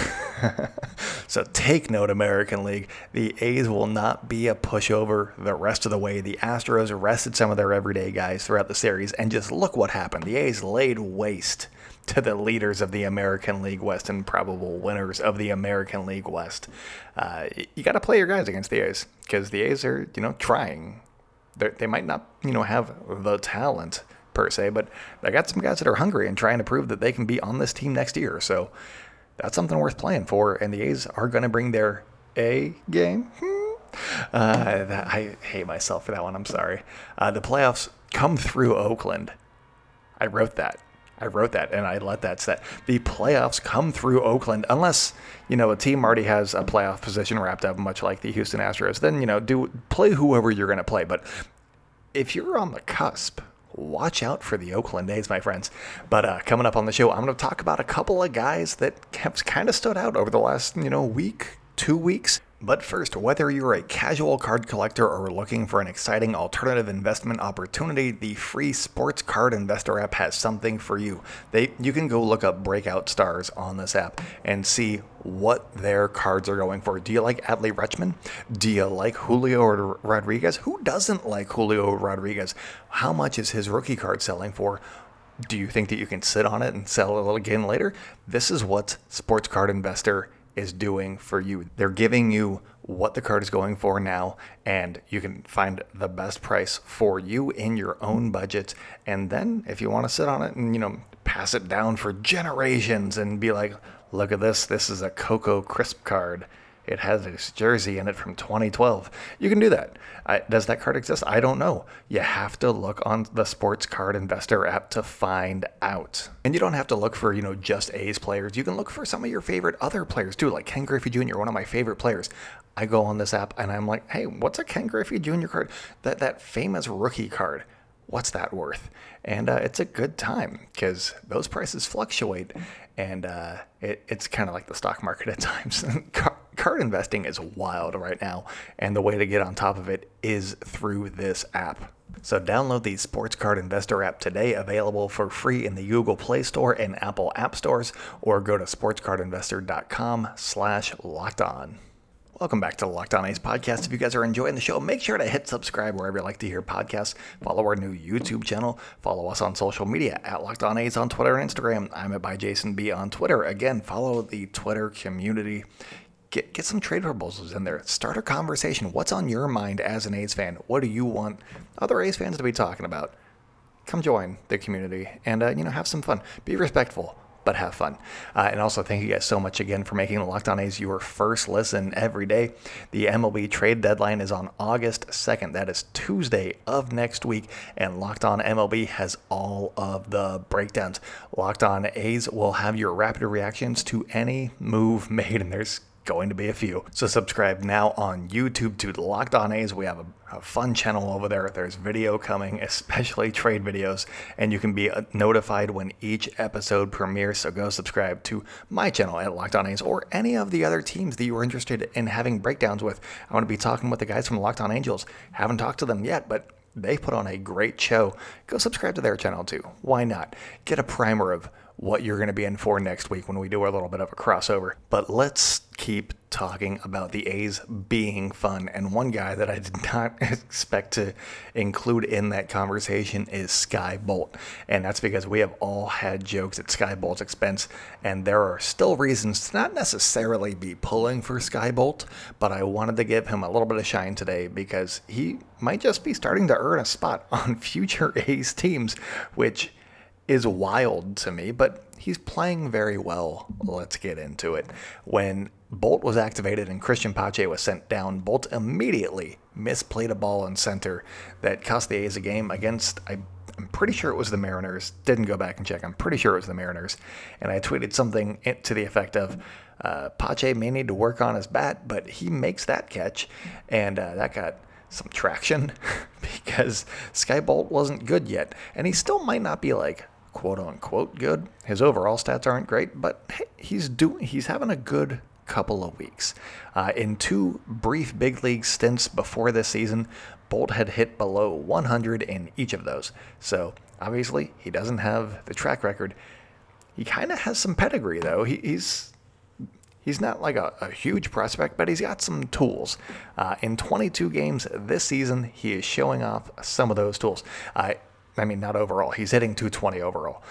so 1.28 1.44
take 1.52 1.92
note, 1.92 2.10
American 2.10 2.64
League. 2.64 2.88
The 3.12 3.36
A's 3.40 3.68
will 3.68 3.86
not 3.86 4.28
be 4.28 4.48
a 4.48 4.56
pushover 4.56 5.30
the 5.38 5.54
rest 5.54 5.86
of 5.86 5.92
the 5.92 5.98
way. 5.98 6.20
The 6.20 6.36
Astros 6.42 6.90
arrested 6.90 7.36
some 7.36 7.52
of 7.52 7.56
their 7.56 7.72
everyday 7.72 8.10
guys 8.10 8.44
throughout 8.44 8.66
the 8.66 8.74
series, 8.74 9.12
and 9.12 9.30
just 9.30 9.52
look 9.52 9.76
what 9.76 9.90
happened. 9.90 10.24
The 10.24 10.34
A's 10.34 10.64
laid 10.64 10.98
waste 10.98 11.68
to 12.06 12.20
the 12.20 12.34
leaders 12.34 12.80
of 12.80 12.90
the 12.90 13.04
American 13.04 13.62
League 13.62 13.80
West 13.80 14.08
and 14.08 14.26
probable 14.26 14.78
winners 14.78 15.20
of 15.20 15.38
the 15.38 15.50
American 15.50 16.04
League 16.04 16.26
West. 16.26 16.66
Uh, 17.16 17.46
you 17.76 17.84
got 17.84 17.92
to 17.92 18.00
play 18.00 18.18
your 18.18 18.26
guys 18.26 18.48
against 18.48 18.70
the 18.70 18.80
A's 18.80 19.06
because 19.22 19.50
the 19.50 19.62
A's 19.62 19.84
are, 19.84 20.10
you 20.16 20.20
know, 20.20 20.32
trying. 20.40 21.00
They're, 21.56 21.76
they 21.78 21.86
might 21.86 22.04
not, 22.04 22.28
you 22.42 22.50
know, 22.50 22.64
have 22.64 22.92
the 23.22 23.38
talent 23.38 24.02
per 24.34 24.50
se, 24.50 24.70
but 24.70 24.88
I 25.22 25.30
got 25.30 25.48
some 25.48 25.62
guys 25.62 25.78
that 25.78 25.88
are 25.88 25.94
hungry 25.94 26.28
and 26.28 26.36
trying 26.36 26.58
to 26.58 26.64
prove 26.64 26.88
that 26.88 27.00
they 27.00 27.12
can 27.12 27.24
be 27.24 27.40
on 27.40 27.58
this 27.58 27.72
team 27.72 27.94
next 27.94 28.16
year. 28.16 28.40
So 28.40 28.70
that's 29.36 29.54
something 29.54 29.78
worth 29.78 29.96
playing 29.96 30.26
for. 30.26 30.54
And 30.54 30.72
the 30.72 30.82
A's 30.82 31.06
are 31.06 31.28
going 31.28 31.42
to 31.42 31.48
bring 31.48 31.72
their 31.72 32.04
A 32.36 32.74
game. 32.90 33.30
Hmm. 33.40 33.54
Uh, 34.32 35.04
I 35.06 35.36
hate 35.42 35.66
myself 35.66 36.06
for 36.06 36.12
that 36.12 36.22
one. 36.22 36.34
I'm 36.34 36.44
sorry. 36.44 36.82
Uh, 37.16 37.30
the 37.30 37.40
playoffs 37.40 37.88
come 38.12 38.36
through 38.36 38.76
Oakland. 38.76 39.32
I 40.18 40.26
wrote 40.26 40.56
that. 40.56 40.80
I 41.18 41.26
wrote 41.26 41.52
that 41.52 41.72
and 41.72 41.86
I 41.86 41.98
let 41.98 42.22
that 42.22 42.40
set. 42.40 42.62
The 42.86 42.98
playoffs 42.98 43.62
come 43.62 43.92
through 43.92 44.22
Oakland 44.22 44.66
unless, 44.68 45.14
you 45.48 45.56
know, 45.56 45.70
a 45.70 45.76
team 45.76 46.04
already 46.04 46.24
has 46.24 46.54
a 46.54 46.64
playoff 46.64 47.02
position 47.02 47.38
wrapped 47.38 47.64
up, 47.64 47.78
much 47.78 48.02
like 48.02 48.20
the 48.20 48.32
Houston 48.32 48.60
Astros. 48.60 48.98
Then, 48.98 49.20
you 49.20 49.26
know, 49.26 49.38
do 49.38 49.70
play 49.90 50.10
whoever 50.10 50.50
you're 50.50 50.66
going 50.66 50.78
to 50.78 50.84
play. 50.84 51.04
But 51.04 51.24
if 52.14 52.34
you're 52.34 52.58
on 52.58 52.72
the 52.72 52.80
cusp, 52.80 53.40
watch 53.76 54.22
out 54.22 54.42
for 54.42 54.56
the 54.56 54.72
Oakland 54.74 55.10
A's, 55.10 55.28
my 55.28 55.40
friends. 55.40 55.70
But 56.08 56.24
uh, 56.24 56.38
coming 56.44 56.66
up 56.66 56.76
on 56.76 56.86
the 56.86 56.92
show, 56.92 57.10
I'm 57.10 57.24
going 57.24 57.36
to 57.36 57.40
talk 57.40 57.60
about 57.60 57.80
a 57.80 57.84
couple 57.84 58.22
of 58.22 58.32
guys 58.32 58.76
that 58.76 58.94
have 59.16 59.44
kind 59.44 59.68
of 59.68 59.74
stood 59.74 59.96
out 59.96 60.16
over 60.16 60.30
the 60.30 60.38
last, 60.38 60.76
you 60.76 60.90
know, 60.90 61.04
week, 61.04 61.58
two 61.76 61.96
weeks. 61.96 62.40
But 62.60 62.82
first, 62.82 63.16
whether 63.16 63.50
you're 63.50 63.74
a 63.74 63.82
casual 63.82 64.38
card 64.38 64.66
collector 64.66 65.06
or 65.06 65.30
looking 65.30 65.66
for 65.66 65.80
an 65.80 65.86
exciting 65.86 66.34
alternative 66.34 66.88
investment 66.88 67.40
opportunity, 67.40 68.10
the 68.10 68.34
free 68.34 68.72
Sports 68.72 69.22
Card 69.22 69.52
Investor 69.52 69.98
app 69.98 70.14
has 70.14 70.34
something 70.34 70.78
for 70.78 70.96
you. 70.96 71.22
They 71.50 71.72
you 71.78 71.92
can 71.92 72.08
go 72.08 72.22
look 72.22 72.42
up 72.42 72.64
breakout 72.64 73.08
stars 73.08 73.50
on 73.50 73.76
this 73.76 73.94
app 73.94 74.20
and 74.44 74.64
see 74.64 74.98
what 75.24 75.74
their 75.74 76.08
cards 76.08 76.48
are 76.48 76.56
going 76.56 76.80
for. 76.80 76.98
Do 77.00 77.12
you 77.12 77.20
like 77.20 77.44
Adley 77.44 77.72
Rutschman? 77.72 78.14
Do 78.50 78.70
you 78.70 78.86
like 78.86 79.16
Julio 79.16 79.98
Rodriguez? 80.02 80.56
Who 80.58 80.80
doesn't 80.82 81.28
like 81.28 81.52
Julio 81.52 81.92
Rodriguez? 81.92 82.54
How 82.88 83.12
much 83.12 83.38
is 83.38 83.50
his 83.50 83.68
rookie 83.68 83.96
card 83.96 84.22
selling 84.22 84.52
for? 84.52 84.80
Do 85.48 85.58
you 85.58 85.66
think 85.66 85.88
that 85.88 85.98
you 85.98 86.06
can 86.06 86.22
sit 86.22 86.46
on 86.46 86.62
it 86.62 86.74
and 86.74 86.88
sell 86.88 87.28
it 87.28 87.36
again 87.36 87.64
later? 87.64 87.92
This 88.26 88.50
is 88.50 88.64
what 88.64 88.96
Sports 89.08 89.48
Card 89.48 89.68
Investor 89.68 90.30
is 90.56 90.72
doing 90.72 91.18
for 91.18 91.40
you. 91.40 91.70
They're 91.76 91.90
giving 91.90 92.30
you 92.30 92.60
what 92.82 93.14
the 93.14 93.22
card 93.22 93.42
is 93.42 93.50
going 93.50 93.76
for 93.76 93.98
now, 93.98 94.36
and 94.66 95.00
you 95.08 95.20
can 95.20 95.42
find 95.44 95.82
the 95.94 96.08
best 96.08 96.42
price 96.42 96.80
for 96.84 97.18
you 97.18 97.50
in 97.50 97.76
your 97.76 97.96
own 98.00 98.30
budget. 98.30 98.74
And 99.06 99.30
then, 99.30 99.64
if 99.66 99.80
you 99.80 99.90
want 99.90 100.04
to 100.04 100.14
sit 100.14 100.28
on 100.28 100.42
it 100.42 100.54
and 100.54 100.74
you 100.74 100.80
know 100.80 101.00
pass 101.24 101.54
it 101.54 101.68
down 101.68 101.96
for 101.96 102.12
generations 102.12 103.16
and 103.16 103.40
be 103.40 103.52
like, 103.52 103.74
look 104.12 104.32
at 104.32 104.40
this, 104.40 104.66
this 104.66 104.90
is 104.90 105.00
a 105.02 105.10
Coco 105.10 105.62
Crisp 105.62 106.04
card 106.04 106.46
it 106.86 107.00
has 107.00 107.24
his 107.24 107.50
jersey 107.52 107.98
in 107.98 108.08
it 108.08 108.16
from 108.16 108.34
2012. 108.34 109.10
You 109.38 109.48
can 109.48 109.58
do 109.58 109.70
that. 109.70 109.96
I, 110.26 110.42
does 110.48 110.66
that 110.66 110.80
card 110.80 110.96
exist? 110.96 111.22
I 111.26 111.40
don't 111.40 111.58
know. 111.58 111.84
You 112.08 112.20
have 112.20 112.58
to 112.60 112.70
look 112.70 113.02
on 113.04 113.26
the 113.32 113.44
Sports 113.44 113.86
Card 113.86 114.16
Investor 114.16 114.66
app 114.66 114.90
to 114.90 115.02
find 115.02 115.66
out. 115.82 116.28
And 116.44 116.54
you 116.54 116.60
don't 116.60 116.72
have 116.74 116.86
to 116.88 116.96
look 116.96 117.16
for, 117.16 117.32
you 117.32 117.42
know, 117.42 117.54
just 117.54 117.92
A's 117.94 118.18
players. 118.18 118.56
You 118.56 118.64
can 118.64 118.76
look 118.76 118.90
for 118.90 119.04
some 119.04 119.24
of 119.24 119.30
your 119.30 119.40
favorite 119.40 119.76
other 119.80 120.04
players 120.04 120.36
too, 120.36 120.50
like 120.50 120.66
Ken 120.66 120.84
Griffey 120.84 121.10
Jr., 121.10 121.38
one 121.38 121.48
of 121.48 121.54
my 121.54 121.64
favorite 121.64 121.96
players. 121.96 122.28
I 122.76 122.86
go 122.86 123.04
on 123.04 123.18
this 123.18 123.32
app 123.32 123.54
and 123.58 123.70
I'm 123.70 123.86
like, 123.86 124.08
hey, 124.10 124.26
what's 124.26 124.58
a 124.58 124.64
Ken 124.64 124.86
Griffey 124.86 125.18
Jr. 125.18 125.46
card? 125.46 125.70
That 126.02 126.18
that 126.18 126.40
famous 126.40 126.88
rookie 126.88 127.28
card 127.28 127.64
what's 128.06 128.30
that 128.30 128.52
worth? 128.52 128.90
And 129.24 129.48
uh, 129.48 129.56
it's 129.62 129.80
a 129.80 129.84
good 129.84 130.18
time 130.18 130.60
because 130.72 131.14
those 131.26 131.48
prices 131.48 131.86
fluctuate, 131.86 132.52
and 132.96 133.24
uh, 133.24 133.56
it, 133.80 134.04
it's 134.08 134.28
kind 134.28 134.48
of 134.48 134.54
like 134.54 134.66
the 134.66 134.74
stock 134.74 135.02
market 135.02 135.28
at 135.28 135.40
times. 135.40 135.84
Car- 136.64 136.72
card 136.72 136.80
investing 136.80 137.26
is 137.26 137.38
wild 137.38 137.94
right 137.94 138.18
now, 138.22 138.46
and 138.78 138.96
the 138.96 139.02
way 139.02 139.18
to 139.18 139.26
get 139.26 139.42
on 139.42 139.54
top 139.54 139.76
of 139.76 139.90
it 139.90 140.10
is 140.22 140.54
through 140.64 141.10
this 141.10 141.44
app. 141.52 141.92
So 142.22 142.40
download 142.40 142.84
the 142.84 142.96
Sports 142.96 143.36
Card 143.36 143.58
Investor 143.58 144.02
app 144.02 144.18
today, 144.18 144.54
available 144.54 145.10
for 145.10 145.28
free 145.28 145.66
in 145.66 145.74
the 145.74 145.86
Google 145.86 146.16
Play 146.16 146.42
Store 146.42 146.72
and 146.72 147.00
Apple 147.02 147.32
App 147.36 147.54
Stores, 147.54 147.92
or 148.22 148.40
go 148.40 148.56
to 148.56 148.64
sportscardinvestor.com 148.64 150.28
slash 150.36 150.94
locked 151.02 151.42
on. 151.42 151.80
Welcome 152.40 152.58
back 152.60 152.76
to 152.78 152.86
the 152.86 152.90
Locked 152.90 153.14
On 153.14 153.24
A's 153.24 153.38
podcast. 153.38 153.86
If 153.86 153.92
you 153.92 153.98
guys 153.98 154.16
are 154.16 154.24
enjoying 154.24 154.56
the 154.56 154.60
show, 154.60 154.80
make 154.80 155.00
sure 155.00 155.16
to 155.16 155.24
hit 155.24 155.46
subscribe 155.46 155.94
wherever 155.94 156.18
you 156.18 156.24
like 156.24 156.38
to 156.38 156.48
hear 156.48 156.62
podcasts. 156.62 157.14
Follow 157.42 157.62
our 157.62 157.76
new 157.76 157.96
YouTube 157.96 158.42
channel. 158.42 158.80
Follow 159.02 159.28
us 159.28 159.40
on 159.40 159.54
social 159.54 159.86
media 159.86 160.20
at 160.24 160.42
Locked 160.42 160.64
On 160.64 160.76
A's 160.76 160.96
on 160.96 161.08
Twitter 161.08 161.36
and 161.36 161.48
Instagram. 161.48 161.88
I'm 161.94 162.12
at 162.12 162.22
by 162.22 162.36
Jason 162.36 162.74
B 162.74 162.90
on 162.90 163.08
Twitter. 163.08 163.44
Again, 163.44 163.80
follow 163.80 164.20
the 164.20 164.46
Twitter 164.46 164.90
community. 164.90 165.64
Get, 166.34 166.52
get 166.52 166.64
some 166.64 166.80
trade 166.80 167.04
proposals 167.04 167.52
in 167.52 167.62
there. 167.62 167.80
Start 167.84 168.16
a 168.16 168.22
conversation. 168.22 168.90
What's 168.90 169.12
on 169.12 169.28
your 169.28 169.46
mind 169.46 169.80
as 169.80 170.04
an 170.04 170.14
A's 170.14 170.34
fan? 170.34 170.56
What 170.66 170.80
do 170.80 170.88
you 170.88 171.04
want 171.04 171.38
other 171.78 172.00
A's 172.00 172.16
fans 172.16 172.36
to 172.38 172.42
be 172.42 172.50
talking 172.50 172.84
about? 172.84 173.14
Come 173.86 174.02
join 174.02 174.38
the 174.48 174.58
community 174.58 175.08
and 175.24 175.44
uh, 175.44 175.50
you 175.50 175.62
know 175.62 175.70
have 175.70 175.86
some 175.86 176.02
fun. 176.02 176.22
Be 176.44 176.56
respectful 176.56 177.16
but 177.44 177.54
have 177.54 177.72
fun. 177.72 177.98
Uh, 178.34 178.48
and 178.50 178.58
also, 178.58 178.82
thank 178.82 179.02
you 179.02 179.08
guys 179.08 179.24
so 179.24 179.38
much 179.38 179.60
again 179.60 179.84
for 179.84 179.94
making 179.94 180.18
Locked 180.26 180.48
On 180.48 180.58
A's 180.58 180.80
your 180.80 180.98
first 180.98 181.48
listen 181.48 181.92
every 181.94 182.26
day. 182.26 182.54
The 182.90 183.06
MLB 183.06 183.48
trade 183.48 183.80
deadline 183.80 184.20
is 184.20 184.32
on 184.32 184.50
August 184.58 185.06
2nd. 185.08 185.52
That 185.52 185.68
is 185.68 185.84
Tuesday 185.92 186.54
of 186.66 186.90
next 186.90 187.24
week. 187.24 187.48
And 187.76 188.00
Locked 188.00 188.24
On 188.24 188.40
MLB 188.40 188.86
has 188.86 189.16
all 189.28 189.72
of 189.76 190.10
the 190.10 190.42
breakdowns. 190.48 191.00
Locked 191.36 191.62
On 191.62 191.86
A's 191.94 192.28
will 192.28 192.54
have 192.54 192.76
your 192.76 192.92
rapid 192.92 193.22
reactions 193.22 193.84
to 193.84 194.06
any 194.10 194.50
move 194.58 195.10
made. 195.10 195.40
And 195.40 195.52
there's 195.52 195.80
going 196.04 196.28
to 196.28 196.34
be 196.34 196.48
a 196.48 196.54
few. 196.54 196.84
So 196.90 197.06
subscribe 197.06 197.62
now 197.62 197.90
on 197.96 198.28
YouTube 198.28 198.76
to 198.78 198.92
Locked 199.00 199.34
On 199.34 199.52
A's. 199.52 199.72
We 199.72 199.86
have 199.86 199.98
a, 199.98 200.06
a, 200.32 200.40
fun 200.40 200.74
channel 200.74 201.10
over 201.10 201.28
there. 201.28 201.50
There's 201.52 201.76
video 201.76 202.18
coming, 202.18 202.60
especially 202.60 203.32
trade 203.32 203.64
videos, 203.64 204.06
and 204.36 204.52
you 204.52 204.58
can 204.58 204.72
be 204.72 204.90
uh, 204.90 205.02
notified 205.12 205.70
when 205.70 205.92
each 206.00 206.28
episode 206.38 206.92
premieres. 206.92 207.38
So 207.38 207.50
go 207.50 207.70
subscribe 207.70 208.22
to 208.24 208.44
my 208.70 208.90
channel 208.90 209.18
at 209.18 209.34
Locked 209.34 209.56
On 209.56 209.66
A's 209.66 209.80
or 209.80 210.06
any 210.12 210.36
of 210.36 210.50
the 210.50 210.64
other 210.64 210.82
teams 210.82 211.16
that 211.16 211.24
you 211.24 211.36
are 211.36 211.44
interested 211.44 211.90
in 211.94 212.06
having 212.06 212.38
breakdowns 212.38 212.82
with. 212.82 213.00
I 213.30 213.34
want 213.34 213.44
to 213.44 213.52
be 213.52 213.56
talking 213.56 213.90
with 213.90 214.00
the 214.00 214.06
guys 214.06 214.28
from 214.28 214.40
Locked 214.40 214.60
On 214.60 214.70
Angels. 214.70 215.06
Haven't 215.32 215.58
talked 215.58 215.78
to 215.78 215.86
them 215.86 216.04
yet, 216.04 216.28
but 216.28 216.50
they 216.76 216.98
put 216.98 217.14
on 217.14 217.26
a 217.26 217.38
great 217.38 217.80
show. 217.80 218.16
Go 218.46 218.58
subscribe 218.58 218.94
to 218.96 219.00
their 219.00 219.16
channel 219.16 219.44
too. 219.44 219.62
Why 219.82 220.04
not? 220.04 220.36
Get 220.64 220.78
a 220.78 220.82
primer 220.82 221.32
of 221.32 221.48
what 221.76 222.02
you're 222.02 222.16
going 222.16 222.28
to 222.28 222.32
be 222.32 222.44
in 222.44 222.56
for 222.56 222.78
next 222.78 223.10
week 223.10 223.28
when 223.28 223.38
we 223.38 223.48
do 223.48 223.66
a 223.66 223.68
little 223.68 223.88
bit 223.88 224.00
of 224.00 224.12
a 224.12 224.16
crossover. 224.16 224.74
But 224.90 225.10
let's 225.10 225.62
keep 225.76 226.14
talking 226.30 226.80
about 226.84 227.12
the 227.12 227.26
A's 227.26 227.60
being 227.88 228.30
fun. 228.30 228.68
And 228.68 228.92
one 228.92 229.10
guy 229.10 229.34
that 229.34 229.50
I 229.50 229.58
did 229.58 229.82
not 229.92 230.16
expect 230.20 230.92
to 230.94 231.14
include 231.54 232.04
in 232.04 232.30
that 232.30 232.48
conversation 232.48 233.26
is 233.30 233.50
Skye 233.50 233.96
Bolt. 233.96 234.36
And 234.68 234.84
that's 234.84 235.00
because 235.00 235.26
we 235.26 235.40
have 235.40 235.54
all 235.60 235.86
had 235.86 236.24
jokes 236.24 236.58
at 236.58 236.70
Skye 236.70 236.94
Bolt's 236.94 237.20
expense. 237.20 237.68
And 238.02 238.24
there 238.24 238.42
are 238.42 238.58
still 238.58 238.96
reasons 238.96 239.48
to 239.48 239.56
not 239.56 239.74
necessarily 239.74 240.54
be 240.54 240.74
pulling 240.74 241.22
for 241.22 241.40
Skye 241.40 241.72
Bolt, 241.72 242.04
but 242.38 242.52
I 242.52 242.62
wanted 242.62 242.96
to 242.96 243.04
give 243.04 243.28
him 243.28 243.42
a 243.42 243.50
little 243.50 243.66
bit 243.66 243.78
of 243.78 243.86
shine 243.86 244.14
today 244.14 244.46
because 244.46 245.00
he 245.08 245.38
might 245.60 245.80
just 245.80 246.04
be 246.04 246.14
starting 246.14 246.48
to 246.48 246.56
earn 246.56 246.80
a 246.80 246.84
spot 246.84 247.26
on 247.32 247.56
future 247.56 248.12
A's 248.26 248.52
teams, 248.52 248.94
which 249.34 249.72
is 250.26 250.46
wild 250.46 251.16
to 251.18 251.30
me, 251.30 251.50
but 251.50 251.84
he's 251.98 252.18
playing 252.18 252.70
very 252.70 252.98
well. 252.98 253.46
Let's 253.62 253.96
get 253.96 254.18
into 254.18 254.54
it. 254.54 254.66
When 255.04 255.50
Bolt 255.70 256.02
was 256.02 256.16
activated 256.16 256.68
and 256.68 256.80
Cristian 256.80 257.14
Pache 257.14 257.46
was 257.46 257.60
sent 257.60 257.88
down, 257.88 258.20
Bolt 258.20 258.46
immediately 258.52 259.38
misplayed 259.56 260.10
a 260.10 260.14
ball 260.14 260.46
in 260.46 260.56
center 260.56 261.04
that 261.40 261.64
cost 261.64 261.88
the 261.88 261.96
A's 261.96 262.16
a 262.16 262.20
game 262.20 262.50
against, 262.50 263.00
I, 263.06 263.18
am 263.58 263.68
pretty 263.72 263.92
sure 263.92 264.10
it 264.10 264.16
was 264.16 264.30
the 264.30 264.36
Mariners. 264.36 264.92
Didn't 265.04 265.24
go 265.24 265.36
back 265.36 265.58
and 265.58 265.66
check. 265.66 265.84
I'm 265.84 265.94
pretty 265.94 266.16
sure 266.16 266.32
it 266.32 266.38
was 266.38 266.46
the 266.46 266.54
Mariners. 266.54 266.96
And 267.40 267.50
I 267.50 267.60
tweeted 267.60 267.92
something 267.92 268.38
to 268.62 268.74
the 268.74 268.84
effect 268.84 269.16
of, 269.16 269.42
uh, 269.80 270.08
Pache 270.10 270.54
may 270.54 270.70
need 270.70 270.88
to 270.88 270.94
work 270.94 271.20
on 271.20 271.34
his 271.34 271.46
bat, 271.46 271.86
but 271.88 272.08
he 272.08 272.30
makes 272.30 272.64
that 272.66 272.88
catch. 272.88 273.28
And 273.68 273.98
uh, 273.98 274.14
that 274.14 274.32
got 274.32 274.58
some 274.88 275.08
traction 275.08 275.72
because 276.20 276.86
Skye 277.12 277.40
Bolt 277.40 277.70
wasn't 277.70 278.06
good 278.06 278.28
yet. 278.28 278.54
And 278.74 278.86
he 278.86 278.92
still 278.92 279.22
might 279.24 279.42
not 279.42 279.60
be 279.60 279.74
like 279.74 280.06
quote 280.34 280.58
unquote 280.58 281.14
good. 281.18 281.48
His 281.64 281.80
overall 281.80 282.18
stats 282.18 282.46
aren't 282.46 282.66
great, 282.66 283.00
but 283.00 283.30
he's 283.56 283.88
doing 283.88 284.26
he's 284.26 284.48
having 284.48 284.68
a 284.68 284.76
good 284.76 285.20
couple 285.46 285.82
of 285.84 285.98
weeks. 285.98 286.34
Uh, 286.74 286.92
in 286.94 287.16
two 287.16 287.60
brief 287.66 288.18
big 288.18 288.44
league 288.44 288.64
stints 288.64 289.08
before 289.08 289.52
this 289.52 289.68
season, 289.68 290.08
Bolt 290.48 290.72
had 290.72 290.90
hit 290.90 291.16
below 291.16 291.50
100 291.52 292.22
in 292.22 292.50
each 292.56 292.72
of 292.72 292.84
those. 292.84 293.12
So 293.40 293.74
obviously, 294.00 294.52
he 294.58 294.70
doesn't 294.70 294.98
have 294.98 295.44
the 295.46 295.54
track 295.54 295.82
record. 295.82 296.14
He 296.96 297.04
kind 297.04 297.32
of 297.32 297.40
has 297.40 297.58
some 297.58 297.74
pedigree, 297.74 298.20
though. 298.20 298.44
He, 298.44 298.56
he's 298.56 299.12
he's 300.04 300.20
not 300.20 300.40
like 300.40 300.56
a, 300.56 300.72
a, 300.80 300.90
huge 300.90 301.30
prospect, 301.30 301.76
but 301.76 301.88
he's 301.88 302.00
got 302.00 302.20
some 302.20 302.44
tools. 302.48 302.98
Uh, 303.38 303.56
in 303.62 303.76
22 303.76 304.30
games 304.30 304.66
this 304.70 305.02
season, 305.02 305.44
he 305.44 305.72
is 305.72 305.84
showing 305.84 306.22
off 306.22 306.50
some 306.62 306.90
of 306.90 306.96
those 306.96 307.18
tools. 307.18 307.42
Uh, 307.74 307.94
I 308.36 308.44
mean, 308.44 308.60
not 308.60 308.76
overall. 308.76 309.10
He's 309.10 309.30
hitting 309.30 309.54
220 309.54 310.00
overall. 310.00 310.42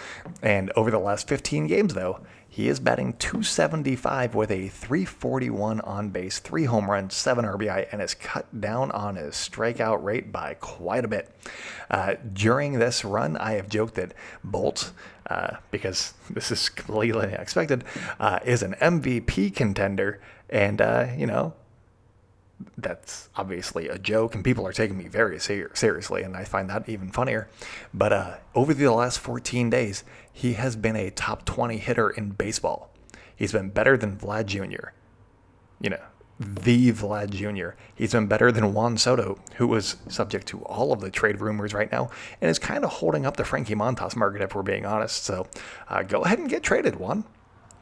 And 0.42 0.72
over 0.76 0.90
the 0.90 1.00
last 1.00 1.28
15 1.28 1.68
games, 1.68 1.94
though, 1.94 2.20
he 2.48 2.70
is 2.70 2.80
batting 2.80 3.14
275 3.14 4.36
with 4.36 4.52
a 4.52 4.68
341 4.68 5.82
on 5.82 6.10
base, 6.10 6.38
three 6.38 6.66
home 6.66 6.90
runs, 6.90 7.16
seven 7.16 7.46
RBI, 7.46 7.88
and 7.92 8.00
has 8.00 8.14
cut 8.14 8.62
down 8.62 8.92
on 8.92 9.16
his 9.16 9.34
strikeout 9.34 10.04
rate 10.04 10.32
by 10.32 10.54
quite 10.56 11.04
a 11.04 11.08
bit. 11.08 11.36
Uh, 11.90 12.14
during 12.32 12.78
this 12.78 13.04
run, 13.04 13.38
I 13.38 13.54
have 13.54 13.70
joked 13.70 13.96
that 13.96 14.14
Bolt, 14.44 14.92
uh, 15.28 15.56
because 15.72 16.14
this 16.30 16.52
is 16.52 16.70
completely 16.70 17.34
unexpected, 17.34 17.86
uh, 18.20 18.38
is 18.46 18.62
an 18.62 18.76
MVP 18.80 19.56
contender. 19.56 20.22
And, 20.50 20.80
uh, 20.80 21.08
you 21.18 21.26
know, 21.26 21.54
that's 22.78 23.30
obviously 23.36 23.88
a 23.88 23.98
joke, 23.98 24.36
and 24.36 24.44
people 24.44 24.66
are 24.68 24.74
taking 24.74 24.98
me 24.98 25.08
very 25.08 25.40
ser- 25.40 25.72
seriously, 25.74 26.24
and 26.24 26.36
I 26.36 26.44
find 26.44 26.70
that 26.70 26.88
even 26.88 27.12
funnier. 27.12 27.50
But 27.94 28.14
uh, 28.14 28.36
over 28.56 28.74
the 28.74 28.92
last 28.92 29.20
14 29.20 29.70
days, 29.70 30.04
he 30.32 30.54
has 30.54 30.76
been 30.76 30.96
a 30.96 31.10
top 31.12 31.46
20 31.46 31.78
hitter 31.78 32.10
in 32.10 32.32
baseball. 32.32 32.92
He's 33.36 33.52
been 33.52 33.70
better 33.70 33.98
than 33.98 34.18
Vlad 34.18 34.46
Jr. 34.46 34.90
You 35.82 35.92
know, 35.92 36.02
the 36.40 36.92
Vlad 36.92 37.32
Jr. 37.32 37.76
He's 37.94 38.14
been 38.14 38.28
better 38.28 38.52
than 38.52 38.74
Juan 38.74 38.98
Soto, 38.98 39.40
who 39.56 39.68
was 39.68 39.98
subject 40.08 40.48
to 40.48 40.64
all 40.64 40.92
of 40.92 41.02
the 41.02 41.12
trade 41.12 41.42
rumors 41.42 41.74
right 41.74 41.92
now, 41.92 42.10
and 42.42 42.50
is 42.50 42.60
kind 42.60 42.84
of 42.84 42.92
holding 42.92 43.26
up 43.26 43.38
the 43.38 43.46
Frankie 43.46 43.76
Montas 43.76 44.16
market, 44.16 44.42
if 44.42 44.56
we're 44.56 44.64
being 44.64 44.86
honest. 44.86 45.24
So 45.24 45.48
uh, 45.90 46.04
go 46.04 46.22
ahead 46.22 46.40
and 46.40 46.50
get 46.50 46.64
traded, 46.64 46.96
Juan. 46.98 47.26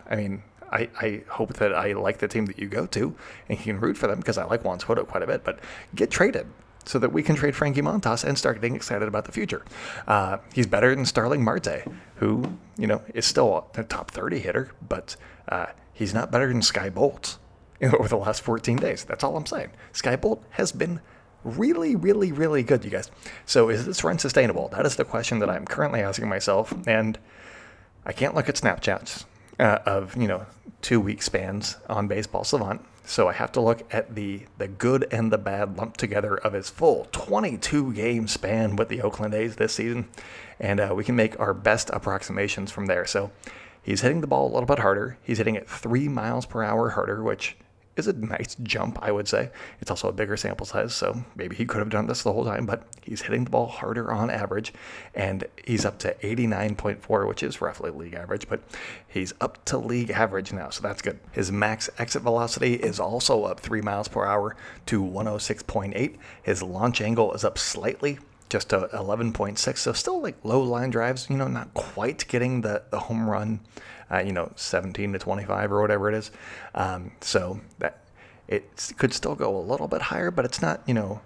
I 0.09 0.15
mean, 0.15 0.43
I, 0.71 0.89
I 0.99 1.23
hope 1.29 1.53
that 1.55 1.73
I 1.73 1.93
like 1.93 2.19
the 2.19 2.27
team 2.27 2.45
that 2.45 2.57
you 2.59 2.67
go 2.67 2.85
to 2.87 3.15
and 3.49 3.57
you 3.57 3.63
can 3.63 3.79
root 3.79 3.97
for 3.97 4.07
them 4.07 4.19
because 4.19 4.37
I 4.37 4.45
like 4.45 4.63
Juan 4.63 4.79
Soto 4.79 5.03
quite 5.03 5.23
a 5.23 5.27
bit. 5.27 5.43
But 5.43 5.59
get 5.95 6.11
traded 6.11 6.47
so 6.85 6.99
that 6.99 7.11
we 7.11 7.23
can 7.23 7.35
trade 7.35 7.55
Frankie 7.55 7.81
Montas 7.81 8.23
and 8.23 8.37
start 8.37 8.55
getting 8.55 8.75
excited 8.75 9.07
about 9.07 9.25
the 9.25 9.31
future. 9.31 9.63
Uh, 10.07 10.37
he's 10.53 10.67
better 10.67 10.95
than 10.95 11.05
Starling 11.05 11.43
Marte, 11.43 11.83
who 12.15 12.57
you 12.77 12.87
know 12.87 13.01
is 13.13 13.25
still 13.25 13.67
a 13.75 13.83
top 13.83 14.11
30 14.11 14.39
hitter, 14.39 14.71
but 14.87 15.15
uh, 15.49 15.67
he's 15.93 16.13
not 16.13 16.31
better 16.31 16.47
than 16.47 16.61
Skye 16.61 16.89
Bolt 16.89 17.37
over 17.81 18.07
the 18.07 18.17
last 18.17 18.41
14 18.41 18.77
days. 18.77 19.03
That's 19.03 19.23
all 19.23 19.37
I'm 19.37 19.45
saying. 19.45 19.71
Skye 19.93 20.15
Bolt 20.15 20.43
has 20.51 20.71
been 20.71 21.01
really, 21.43 21.95
really, 21.95 22.31
really 22.31 22.63
good, 22.63 22.83
you 22.85 22.91
guys. 22.91 23.09
So 23.45 23.69
is 23.69 23.85
this 23.85 24.03
run 24.03 24.19
sustainable? 24.19 24.69
That 24.69 24.85
is 24.85 24.95
the 24.95 25.05
question 25.05 25.39
that 25.39 25.49
I'm 25.49 25.65
currently 25.65 26.01
asking 26.01 26.29
myself, 26.29 26.73
and 26.87 27.17
I 28.05 28.13
can't 28.13 28.35
look 28.35 28.49
at 28.49 28.55
Snapchats 28.55 29.25
uh, 29.61 29.79
of 29.85 30.17
you 30.17 30.27
know 30.27 30.45
two 30.81 30.99
week 30.99 31.21
spans 31.21 31.77
on 31.87 32.07
Baseball 32.07 32.43
Savant. 32.43 32.83
So 33.05 33.27
I 33.27 33.33
have 33.33 33.51
to 33.53 33.61
look 33.61 33.83
at 33.93 34.15
the 34.15 34.41
the 34.57 34.67
good 34.67 35.07
and 35.11 35.31
the 35.31 35.37
bad 35.37 35.77
lumped 35.77 35.99
together 35.99 36.35
of 36.35 36.53
his 36.53 36.69
full 36.69 37.07
22 37.11 37.93
game 37.93 38.27
span 38.27 38.75
with 38.75 38.89
the 38.89 39.01
Oakland 39.01 39.33
A's 39.33 39.55
this 39.55 39.73
season, 39.73 40.07
and 40.59 40.79
uh, 40.79 40.93
we 40.95 41.03
can 41.03 41.15
make 41.15 41.39
our 41.39 41.53
best 41.53 41.89
approximations 41.93 42.71
from 42.71 42.87
there. 42.87 43.05
So 43.05 43.31
he's 43.81 44.01
hitting 44.01 44.21
the 44.21 44.27
ball 44.27 44.45
a 44.47 44.53
little 44.53 44.65
bit 44.67 44.79
harder. 44.79 45.17
He's 45.21 45.37
hitting 45.37 45.55
it 45.55 45.69
three 45.69 46.07
miles 46.07 46.45
per 46.45 46.63
hour 46.63 46.89
harder, 46.89 47.23
which 47.23 47.55
is 47.95 48.07
a 48.07 48.13
nice 48.13 48.55
jump, 48.63 48.97
I 49.01 49.11
would 49.11 49.27
say. 49.27 49.51
It's 49.79 49.91
also 49.91 50.07
a 50.07 50.13
bigger 50.13 50.37
sample 50.37 50.65
size, 50.65 50.93
so 50.93 51.23
maybe 51.35 51.55
he 51.55 51.65
could 51.65 51.79
have 51.79 51.89
done 51.89 52.07
this 52.07 52.23
the 52.23 52.31
whole 52.31 52.45
time, 52.45 52.65
but 52.65 52.83
he's 53.03 53.21
hitting 53.21 53.43
the 53.43 53.49
ball 53.49 53.67
harder 53.67 54.11
on 54.11 54.29
average, 54.29 54.73
and 55.13 55.45
he's 55.65 55.85
up 55.85 55.99
to 55.99 56.13
89.4, 56.15 57.27
which 57.27 57.43
is 57.43 57.61
roughly 57.61 57.91
league 57.91 58.13
average, 58.13 58.47
but 58.47 58.61
he's 59.07 59.33
up 59.41 59.63
to 59.65 59.77
league 59.77 60.11
average 60.11 60.53
now, 60.53 60.69
so 60.69 60.81
that's 60.81 61.01
good. 61.01 61.19
His 61.31 61.51
max 61.51 61.89
exit 61.97 62.21
velocity 62.21 62.75
is 62.75 62.99
also 62.99 63.43
up 63.43 63.59
3 63.59 63.81
miles 63.81 64.07
per 64.07 64.25
hour 64.25 64.55
to 64.87 65.03
106.8. 65.03 66.17
His 66.43 66.63
launch 66.63 67.01
angle 67.01 67.33
is 67.33 67.43
up 67.43 67.57
slightly 67.57 68.19
just 68.51 68.69
to 68.69 68.89
11.6. 68.93 69.77
So 69.77 69.93
still 69.93 70.21
like 70.21 70.35
low 70.43 70.61
line 70.61 70.89
drives, 70.89 71.29
you 71.29 71.37
know, 71.37 71.47
not 71.47 71.73
quite 71.73 72.27
getting 72.27 72.61
the, 72.61 72.83
the 72.91 72.99
home 72.99 73.29
run 73.29 73.61
uh, 74.11 74.19
you 74.19 74.31
know, 74.31 74.51
17 74.55 75.13
to 75.13 75.19
25 75.19 75.71
or 75.71 75.81
whatever 75.81 76.09
it 76.09 76.15
is. 76.15 76.31
Um, 76.75 77.11
so 77.21 77.61
that 77.79 77.99
it 78.47 78.93
could 78.97 79.13
still 79.13 79.35
go 79.35 79.55
a 79.55 79.61
little 79.61 79.87
bit 79.87 80.01
higher, 80.01 80.31
but 80.31 80.45
it's 80.45 80.61
not, 80.61 80.81
you 80.85 80.93
know, 80.93 81.21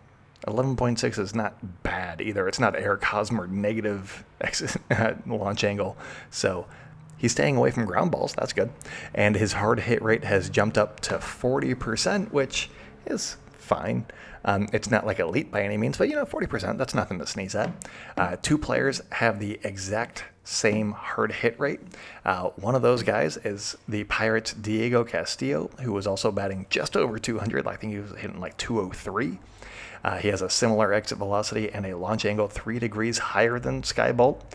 11.6 0.48 1.18
is 1.18 1.34
not 1.34 1.84
bad 1.84 2.22
either. 2.22 2.48
It's 2.48 2.60
not 2.60 2.75
Eric 2.75 3.04
Hosmer 3.04 3.48
negative 3.48 4.24
exit, 4.42 4.77
launch 5.27 5.63
angle. 5.63 5.98
So 6.30 6.68
he's 7.18 7.32
staying 7.32 7.58
away 7.58 7.72
from 7.72 7.86
ground 7.86 8.12
balls. 8.12 8.34
That's 8.34 8.54
good. 8.54 8.70
And 9.13 9.36
his 9.36 9.54
hard 9.54 9.80
hit 9.80 10.01
rate 10.04 10.24
has 10.24 10.50
jumped 10.50 10.77
up 10.77 11.00
to 11.01 11.15
40%, 11.15 12.32
which 12.32 12.70
is 13.08 13.38
fine. 13.54 14.06
Um, 14.46 14.68
it's 14.72 14.90
not 14.90 15.06
like 15.06 15.20
elite 15.20 15.52
by 15.52 15.63
any 15.63 15.76
means, 15.76 15.98
but 15.98 16.08
you 16.08 16.15
know, 16.15 16.26
40%, 16.26 16.78
that's 16.78 16.93
nothing 16.93 17.19
to 17.19 17.28
sneeze 17.28 17.56
at. 17.56 17.72
Uh, 18.15 18.38
two 18.41 18.58
players 18.58 19.02
have 19.12 19.39
the 19.39 19.60
exact 19.63 20.24
same 20.43 20.91
hard 20.91 21.32
hit 21.32 21.60
rate. 21.60 21.82
Uh, 22.24 22.50
one 22.50 22.76
of 22.76 22.84
those 22.84 23.02
guys 23.02 23.38
is 23.38 23.76
the 23.88 24.04
Pirates' 24.06 24.54
Diego 24.54 25.04
Castillo, 25.04 25.72
who 25.82 25.91
was 25.91 26.06
also 26.06 26.32
batting 26.32 26.67
just 26.69 26.96
over 26.96 27.17
200. 27.17 27.67
I 27.67 27.76
think 27.76 27.93
he 27.93 28.00
was 28.00 28.12
hitting 28.12 28.39
like 28.39 28.56
203. 28.58 29.39
Uh, 30.04 30.17
he 30.17 30.28
has 30.28 30.43
a 30.43 30.50
similar 30.50 30.93
exit 30.93 31.17
velocity 31.17 31.72
and 31.72 31.84
a 31.88 31.98
launch 31.98 32.26
angle 32.26 32.48
three 32.48 32.78
degrees 32.78 33.17
higher 33.17 33.58
than 33.58 33.82
Skye 33.82 34.12
Bolt. 34.12 34.46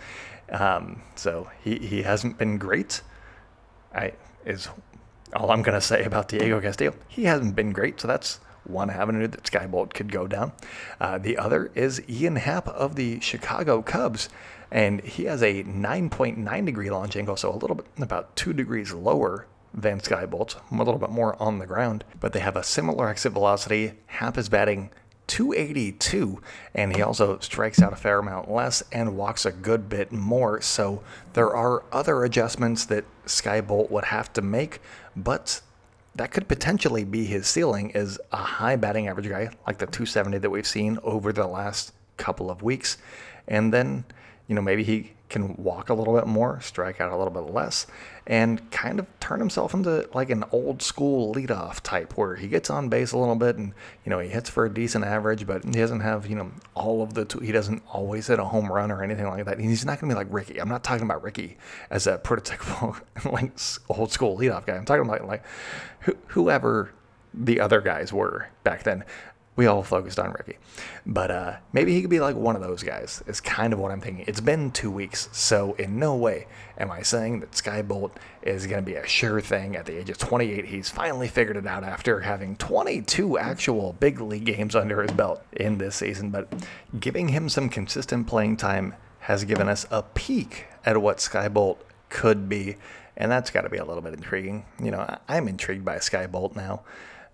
Um, 0.51 1.03
so 1.17 1.51
he, 1.65 1.79
he 1.79 2.03
hasn't 2.03 2.39
been 2.39 2.57
great. 2.59 3.03
I 3.93 4.13
is 4.47 4.69
all 5.35 5.51
I'm 5.51 5.63
to 5.65 5.81
say 5.81 6.05
about 6.05 6.29
Diego 6.29 6.61
Castillo. 6.61 6.95
He 7.09 7.25
hasn't 7.25 7.57
been 7.57 7.73
great, 7.73 8.01
so 8.01 8.07
that's 8.07 8.39
one 8.65 8.91
avenue 8.91 9.27
that 9.27 9.47
Skye 9.47 9.67
Bolt 9.67 9.95
could 9.95 10.13
go 10.13 10.27
down. 10.27 10.53
Uh, 11.01 11.19
the 11.19 11.37
other 11.37 11.71
is 11.75 12.03
Ian 12.09 12.37
Happ 12.37 12.69
of 12.69 12.97
the 12.97 13.21
Chicago 13.21 13.83
Cubs 13.83 14.29
and 14.71 15.01
he 15.01 15.25
has 15.25 15.43
a 15.43 15.65
9.9 15.65 16.67
degree 16.67 16.91
launch 16.91 17.17
angle, 17.17 17.37
so 17.37 17.51
a 17.51 17.57
little 17.57 17.77
bit 17.77 17.87
about 17.99 18.37
two 18.37 18.53
degrees 18.53 18.93
lower 18.93 19.47
than 19.75 20.01
Skye 20.01 20.27
Bolt, 20.27 20.61
a 20.71 20.75
little 20.75 20.99
bit 20.99 21.11
more 21.11 21.41
on 21.43 21.59
the 21.59 21.67
ground, 21.67 22.05
but 22.19 22.33
they 22.33 22.41
have 22.41 22.57
a 22.57 22.63
similar 22.63 23.09
exit 23.09 23.33
velocity. 23.33 23.93
Happ 24.07 24.37
is 24.37 24.49
batting 24.49 24.91
282, 25.27 26.41
and 26.75 26.95
he 26.95 27.03
also 27.03 27.39
strikes 27.39 27.81
out 27.81 27.93
a 27.93 27.97
fair 27.97 28.19
amount 28.19 28.51
less 28.51 28.83
and 28.91 29.17
walks 29.17 29.47
a 29.47 29.53
good 29.53 29.89
bit 29.89 30.11
more. 30.11 30.61
So 30.61 31.03
there 31.35 31.55
are 31.55 31.85
other 31.93 32.25
adjustments 32.25 32.85
that 32.87 33.05
Skye 33.27 33.61
Bolt 33.61 33.91
would 33.91 34.07
have 34.07 34.33
to 34.35 34.43
make, 34.43 34.81
but 35.15 35.61
that 36.15 36.31
could 36.31 36.49
potentially 36.49 37.05
be 37.05 37.25
his 37.25 37.47
ceiling 37.47 37.91
is 37.91 38.19
a 38.33 38.37
high 38.37 38.77
batting 38.77 39.09
average 39.09 39.29
guy 39.29 39.51
like 39.67 39.79
the 39.79 39.87
270 39.87 40.39
that 40.39 40.51
we've 40.51 40.67
seen 40.67 40.99
over 41.03 41.33
the 41.33 41.47
last 41.47 41.93
couple 42.17 42.51
of 42.51 42.63
weeks. 42.63 42.99
And 43.49 43.73
then 43.73 44.05
you 44.51 44.57
know, 44.57 44.61
maybe 44.61 44.83
he 44.83 45.13
can 45.29 45.55
walk 45.55 45.91
a 45.91 45.95
little 45.95 46.13
bit 46.13 46.27
more, 46.27 46.61
strike 46.61 47.01
out 47.01 47.13
a 47.13 47.17
little 47.17 47.33
bit 47.33 47.55
less, 47.55 47.87
and 48.27 48.69
kind 48.73 48.99
of 48.99 49.07
turn 49.21 49.39
himself 49.39 49.73
into 49.73 50.11
like 50.13 50.29
an 50.29 50.43
old 50.51 50.83
school 50.83 51.33
leadoff 51.33 51.81
type 51.83 52.17
where 52.17 52.35
he 52.35 52.49
gets 52.49 52.69
on 52.69 52.89
base 52.89 53.13
a 53.13 53.17
little 53.17 53.37
bit 53.37 53.55
and, 53.55 53.73
you 54.05 54.11
know, 54.11 54.19
he 54.19 54.29
hits 54.29 54.51
for 54.51 54.65
a 54.65 54.75
decent 54.75 55.05
average, 55.05 55.47
but 55.47 55.65
he 55.65 55.71
doesn't 55.71 56.01
have, 56.01 56.27
you 56.27 56.35
know, 56.35 56.51
all 56.75 57.01
of 57.01 57.15
the, 57.15 57.27
t- 57.27 57.47
he 57.47 57.53
doesn't 57.53 57.81
always 57.93 58.27
hit 58.27 58.41
a 58.41 58.45
home 58.45 58.73
run 58.73 58.91
or 58.91 59.05
anything 59.05 59.29
like 59.29 59.45
that. 59.45 59.61
He's 59.61 59.85
not 59.85 60.01
going 60.01 60.11
to 60.11 60.17
be 60.17 60.19
like 60.19 60.33
Ricky. 60.35 60.61
I'm 60.61 60.69
not 60.69 60.83
talking 60.83 61.05
about 61.05 61.23
Ricky 61.23 61.57
as 61.89 62.09
a 62.09 62.19
prototypical, 62.19 63.01
like, 63.33 63.53
old 63.89 64.11
school 64.11 64.37
leadoff 64.37 64.67
guy. 64.67 64.75
I'm 64.75 64.85
talking 64.85 65.09
about 65.09 65.29
like 65.29 65.45
whoever 66.27 66.93
the 67.33 67.61
other 67.61 67.81
guys 67.81 68.13
were 68.13 68.49
back 68.65 68.83
then 68.83 69.05
we 69.57 69.67
all 69.67 69.83
focused 69.83 70.19
on 70.19 70.33
Ricky. 70.33 70.59
But 71.05 71.31
uh, 71.31 71.57
maybe 71.73 71.95
he 71.95 72.01
could 72.01 72.11
be 72.11 72.21
like 72.21 72.37
one 72.37 72.57
of 72.57 72.63
those 72.63 72.83
guys, 72.83 73.23
is 73.27 73.41
kind 73.41 73.73
of 73.73 73.79
what 73.79 73.91
I'm 73.91 74.01
thinking. 74.01 74.25
It's 74.27 74.41
been 74.41 74.71
two 74.71 74.91
weeks, 74.91 75.29
so 75.33 75.75
in 75.75 75.99
no 75.99 76.15
way 76.17 76.47
am 76.79 76.91
I 76.91 77.03
saying 77.03 77.41
that 77.41 77.55
Skye 77.55 77.83
Bolt 77.83 78.17
is 78.43 78.67
going 78.67 78.83
to 78.83 78.91
be 78.91 78.97
a 78.97 79.07
sure 79.07 79.41
thing 79.41 79.77
at 79.77 79.87
the 79.87 79.99
age 79.99 80.09
of 80.09 80.19
28. 80.19 80.65
He's 80.67 80.89
finally 80.89 81.29
figured 81.29 81.57
it 81.57 81.67
out 81.67 81.85
after 81.85 82.21
having 82.21 82.57
22 82.57 83.39
actual 83.39 83.95
big 84.01 84.21
league 84.21 84.45
games 84.45 84.75
under 84.75 85.03
his 85.03 85.13
belt 85.13 85.43
in 85.53 85.79
this 85.79 85.97
season. 85.97 86.31
But 86.31 86.53
giving 86.99 87.29
him 87.29 87.49
some 87.49 87.69
consistent 87.69 88.27
playing 88.27 88.57
time 88.57 88.95
has 89.21 89.45
given 89.45 89.69
us 89.69 89.87
a 89.91 90.03
peek 90.03 90.67
at 90.87 90.97
what 91.01 91.21
Skye 91.21 91.49
Bolt 91.49 91.85
could 92.09 92.49
be. 92.49 92.77
And 93.17 93.31
that's 93.31 93.51
got 93.51 93.63
to 93.63 93.69
be 93.69 93.77
a 93.77 93.85
little 93.85 94.03
bit 94.03 94.15
intriguing. 94.15 94.65
You 94.83 94.93
know, 94.93 95.19
I'm 95.29 95.49
intrigued 95.49 95.85
by 95.85 95.99
Skye 95.99 96.27
Bolt 96.27 96.57
now. 96.57 96.83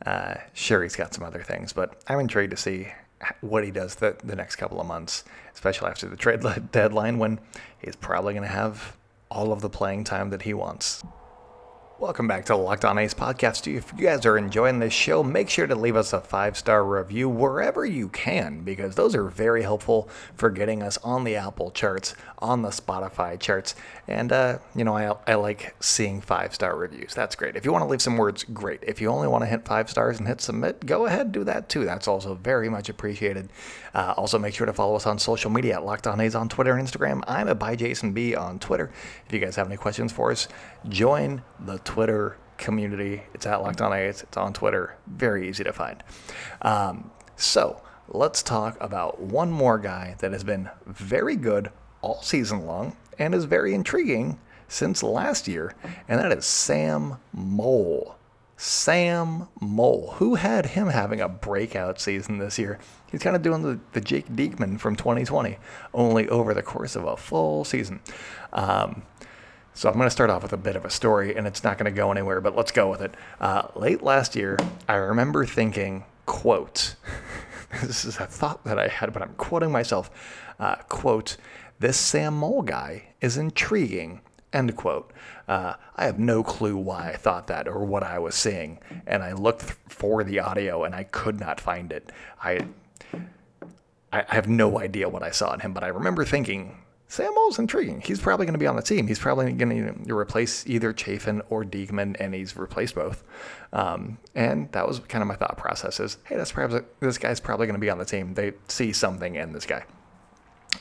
Uh, 0.05 0.35
sure, 0.53 0.83
he's 0.83 0.97
got 0.97 1.15
some 1.15 1.25
other 1.25 1.43
things, 1.43 1.73
but 1.73 2.01
I'm 2.07 2.21
intrigued 2.21 2.51
to 2.51 2.57
see 2.57 2.89
what 3.41 3.65
he 3.65 3.71
does 3.71 3.97
the, 3.97 4.17
the 4.23 4.37
next 4.37 4.57
couple 4.57 4.81
of 4.81 4.87
months, 4.87 5.25
especially 5.55 5.89
after 5.89 6.09
the 6.09 6.17
trade 6.17 6.41
deadline 6.73 7.19
when 7.19 7.41
he's 7.79 7.97
probably 7.97 8.35
going 8.35 8.43
to 8.43 8.49
have 8.49 8.97
all 9.31 9.53
of 9.53 9.61
the 9.61 9.71
playing 9.71 10.05
time 10.05 10.31
that 10.31 10.43
he 10.43 10.55
wants. 10.55 11.03
Welcome 11.99 12.29
back 12.29 12.45
to 12.47 12.57
Locked 12.57 12.85
On 12.85 12.99
A's 12.99 13.15
podcast. 13.15 13.75
If 13.75 13.91
you 13.97 14.05
guys 14.05 14.27
are 14.27 14.37
enjoying 14.37 14.81
this 14.81 14.93
show, 14.93 15.23
make 15.23 15.49
sure 15.49 15.67
to 15.67 15.75
leave 15.75 15.97
us 15.97 16.13
a 16.13 16.21
five 16.21 16.55
star 16.55 16.85
review 16.85 17.27
wherever 17.27 17.87
you 17.87 18.11
can 18.11 18.61
because 18.65 18.97
those 18.97 19.15
are 19.15 19.25
very 19.25 19.63
helpful 19.63 20.11
for 20.35 20.51
getting 20.51 20.83
us 20.83 20.99
on 20.99 21.25
the 21.25 21.37
Apple 21.37 21.71
charts, 21.71 22.15
on 22.41 22.61
the 22.61 22.69
Spotify 22.69 23.41
charts. 23.41 23.75
And, 24.09 24.31
uh, 24.31 24.59
you 24.75 24.85
know, 24.85 24.95
I, 24.95 25.17
I 25.27 25.37
like 25.37 25.75
seeing 25.81 26.21
five 26.21 26.55
star 26.55 26.77
reviews. 26.77 27.15
That's 27.15 27.35
great. 27.35 27.57
If 27.57 27.65
you 27.65 27.73
want 27.73 27.83
to 27.85 27.89
leave 27.89 28.03
some 28.03 28.19
words, 28.19 28.45
great. 28.45 28.81
If 28.83 29.01
you 29.01 29.09
only 29.09 29.27
want 29.27 29.45
to 29.45 29.49
hit 29.49 29.65
five 29.65 29.89
stars 29.89 30.19
and 30.19 30.29
hit 30.29 30.43
submit, 30.43 30.85
go 30.85 31.07
ahead, 31.07 31.23
and 31.23 31.33
do 31.33 31.45
that 31.45 31.71
too. 31.71 31.87
That's 31.87 32.07
also 32.07 32.35
very 32.35 32.69
much 32.69 32.91
appreciated. 32.91 33.49
Uh, 33.95 34.13
also, 34.19 34.39
make 34.39 34.53
sure 34.53 34.67
to 34.67 34.75
follow 34.75 34.97
us 34.97 35.07
on 35.07 35.19
social 35.19 35.51
media 35.51 35.77
at 35.77 35.85
Locked 35.87 36.07
On 36.07 36.21
A's 36.21 36.35
on 36.35 36.51
Twitter 36.51 36.77
and 36.77 36.87
Instagram. 36.87 37.23
I'm 37.27 37.49
at 37.49 37.59
by 37.59 37.75
Jason 37.75 38.13
B 38.13 38.35
on 38.35 38.59
Twitter. 38.59 38.93
If 39.27 39.33
you 39.33 39.39
guys 39.39 39.57
have 39.57 39.67
any 39.67 39.79
questions 39.79 40.13
for 40.13 40.31
us, 40.31 40.47
join 40.91 41.41
the 41.61 41.79
Twitter 41.87 42.37
community. 42.59 43.23
It's 43.33 43.47
at 43.47 43.63
Locked 43.63 43.81
On 43.81 43.93
A's. 43.93 44.23
It's 44.23 44.37
on 44.37 44.53
Twitter. 44.53 44.97
Very 45.07 45.49
easy 45.49 45.65
to 45.65 45.73
find. 45.73 46.03
Um, 46.61 47.11
so 47.37 47.81
let's 48.09 48.43
talk 48.43 48.77
about 48.81 49.21
one 49.21 49.51
more 49.51 49.79
guy 49.79 50.17
that 50.19 50.33
has 50.33 50.45
been 50.45 50.69
very 50.85 51.37
good 51.37 51.71
all 52.03 52.21
season 52.23 52.67
long 52.67 52.97
and 53.19 53.35
is 53.35 53.45
very 53.45 53.73
intriguing 53.73 54.39
since 54.69 55.03
last 55.03 55.47
year, 55.47 55.73
and 56.09 56.21
that 56.21 56.33
is 56.33 56.45
Sam 56.45 57.17
Moll. 57.33 58.17
Sam 58.57 59.49
Moll. 59.61 60.13
Who 60.17 60.35
had 60.37 60.67
him 60.67 60.89
having 60.89 61.21
a 61.21 61.29
breakout 61.29 62.01
season 62.01 62.39
this 62.39 62.59
year? 62.59 62.79
He's 63.11 63.23
kind 63.23 63.37
of 63.37 63.43
doing 63.43 63.63
the, 63.63 63.79
the 63.93 64.01
Jake 64.01 64.29
Diekman 64.29 64.81
from 64.81 64.97
2020, 64.97 65.59
only 65.95 66.29
over 66.29 66.53
the 66.53 66.63
course 66.63 66.97
of 66.97 67.05
a 67.05 67.17
full 67.17 67.65
season. 67.65 68.01
Um, 68.53 69.03
so 69.77 69.91
I'm 69.91 69.97
going 69.97 70.07
to 70.07 70.11
start 70.11 70.31
off 70.31 70.43
with 70.43 70.55
a 70.55 70.57
bit 70.57 70.75
of 70.75 70.87
a 70.87 70.91
story, 70.91 71.37
and 71.37 71.47
it's 71.47 71.63
not 71.63 71.77
going 71.77 71.85
to 71.85 71.95
go 71.95 72.11
anywhere, 72.11 72.41
but 72.41 72.57
let's 72.57 72.73
go 72.73 72.91
with 72.91 73.03
it. 73.03 73.15
Uh, 73.39 73.69
late 73.75 74.03
last 74.03 74.35
year, 74.35 74.57
I 74.89 74.95
remember 74.95 75.45
thinking, 75.45 76.05
quote, 76.25 76.97
this 77.83 78.07
is 78.07 78.17
a 78.17 78.25
thought 78.25 78.65
that 78.65 78.79
I 78.79 78.89
had, 78.89 79.13
but 79.13 79.21
I'm 79.21 79.35
quoting 79.35 79.71
myself, 79.71 80.11
uh, 80.59 80.77
quote, 80.89 81.37
this 81.79 81.99
Sam 81.99 82.39
Moll 82.39 82.63
guy 82.63 83.09
is 83.21 83.37
intriguing, 83.37 84.23
end 84.51 84.75
quote. 84.77 85.13
Uh, 85.47 85.75
I 85.95 86.07
have 86.07 86.19
no 86.19 86.43
clue 86.43 86.79
why 86.79 87.11
I 87.11 87.17
thought 87.17 87.47
that 87.49 87.69
or 87.69 87.85
what 87.85 88.03
I 88.03 88.19
was 88.19 88.35
seeing, 88.35 88.79
and 89.07 89.23
I 89.23 89.33
looked 89.33 89.77
for 89.91 90.25
the 90.25 90.39
audio 90.39 90.85
and 90.85 90.95
I 90.95 91.05
could 91.05 91.39
not 91.39 91.61
find 91.61 91.93
it. 91.93 92.11
I 92.43 92.61
I 94.11 94.25
have 94.29 94.49
no 94.49 94.79
idea 94.79 95.11
what 95.11 95.23
I 95.23 95.31
saw 95.31 95.53
in 95.53 95.61
him, 95.61 95.75
but 95.75 95.85
I 95.85 95.89
remember 95.89 96.25
thinking 96.25 96.79
Sam 97.09 97.33
intriguing. 97.59 98.01
He's 98.01 98.21
probably 98.21 98.47
going 98.47 98.55
to 98.55 98.59
be 98.59 98.67
on 98.67 98.75
the 98.75 98.83
team. 98.83 99.07
He's 99.07 99.19
probably 99.19 99.53
going 99.53 100.05
to 100.07 100.15
replace 100.17 100.67
either 100.67 100.93
Chafin 100.93 101.41
or 101.51 101.65
Diekman, 101.65 102.17
and 102.19 102.35
he's 102.35 102.57
replaced 102.57 102.97
both. 102.97 103.23
Um, 103.73 104.19
and 104.35 104.71
that 104.73 104.89
was 104.89 104.99
kind 105.01 105.23
of 105.23 105.29
my 105.29 105.37
thought 105.37 105.57
process: 105.57 106.01
is 106.01 106.19
hey, 106.25 106.37
that's 106.37 106.53
perhaps 106.53 106.75
this 107.01 107.19
guy's 107.19 107.39
probably 107.39 107.67
going 107.67 107.75
to 107.75 107.81
be 107.81 107.91
on 107.91 107.99
the 107.99 108.05
team. 108.05 108.35
They 108.35 108.55
see 108.69 108.93
something 108.93 109.37
in 109.37 109.53
this 109.53 109.67
guy. 109.67 109.85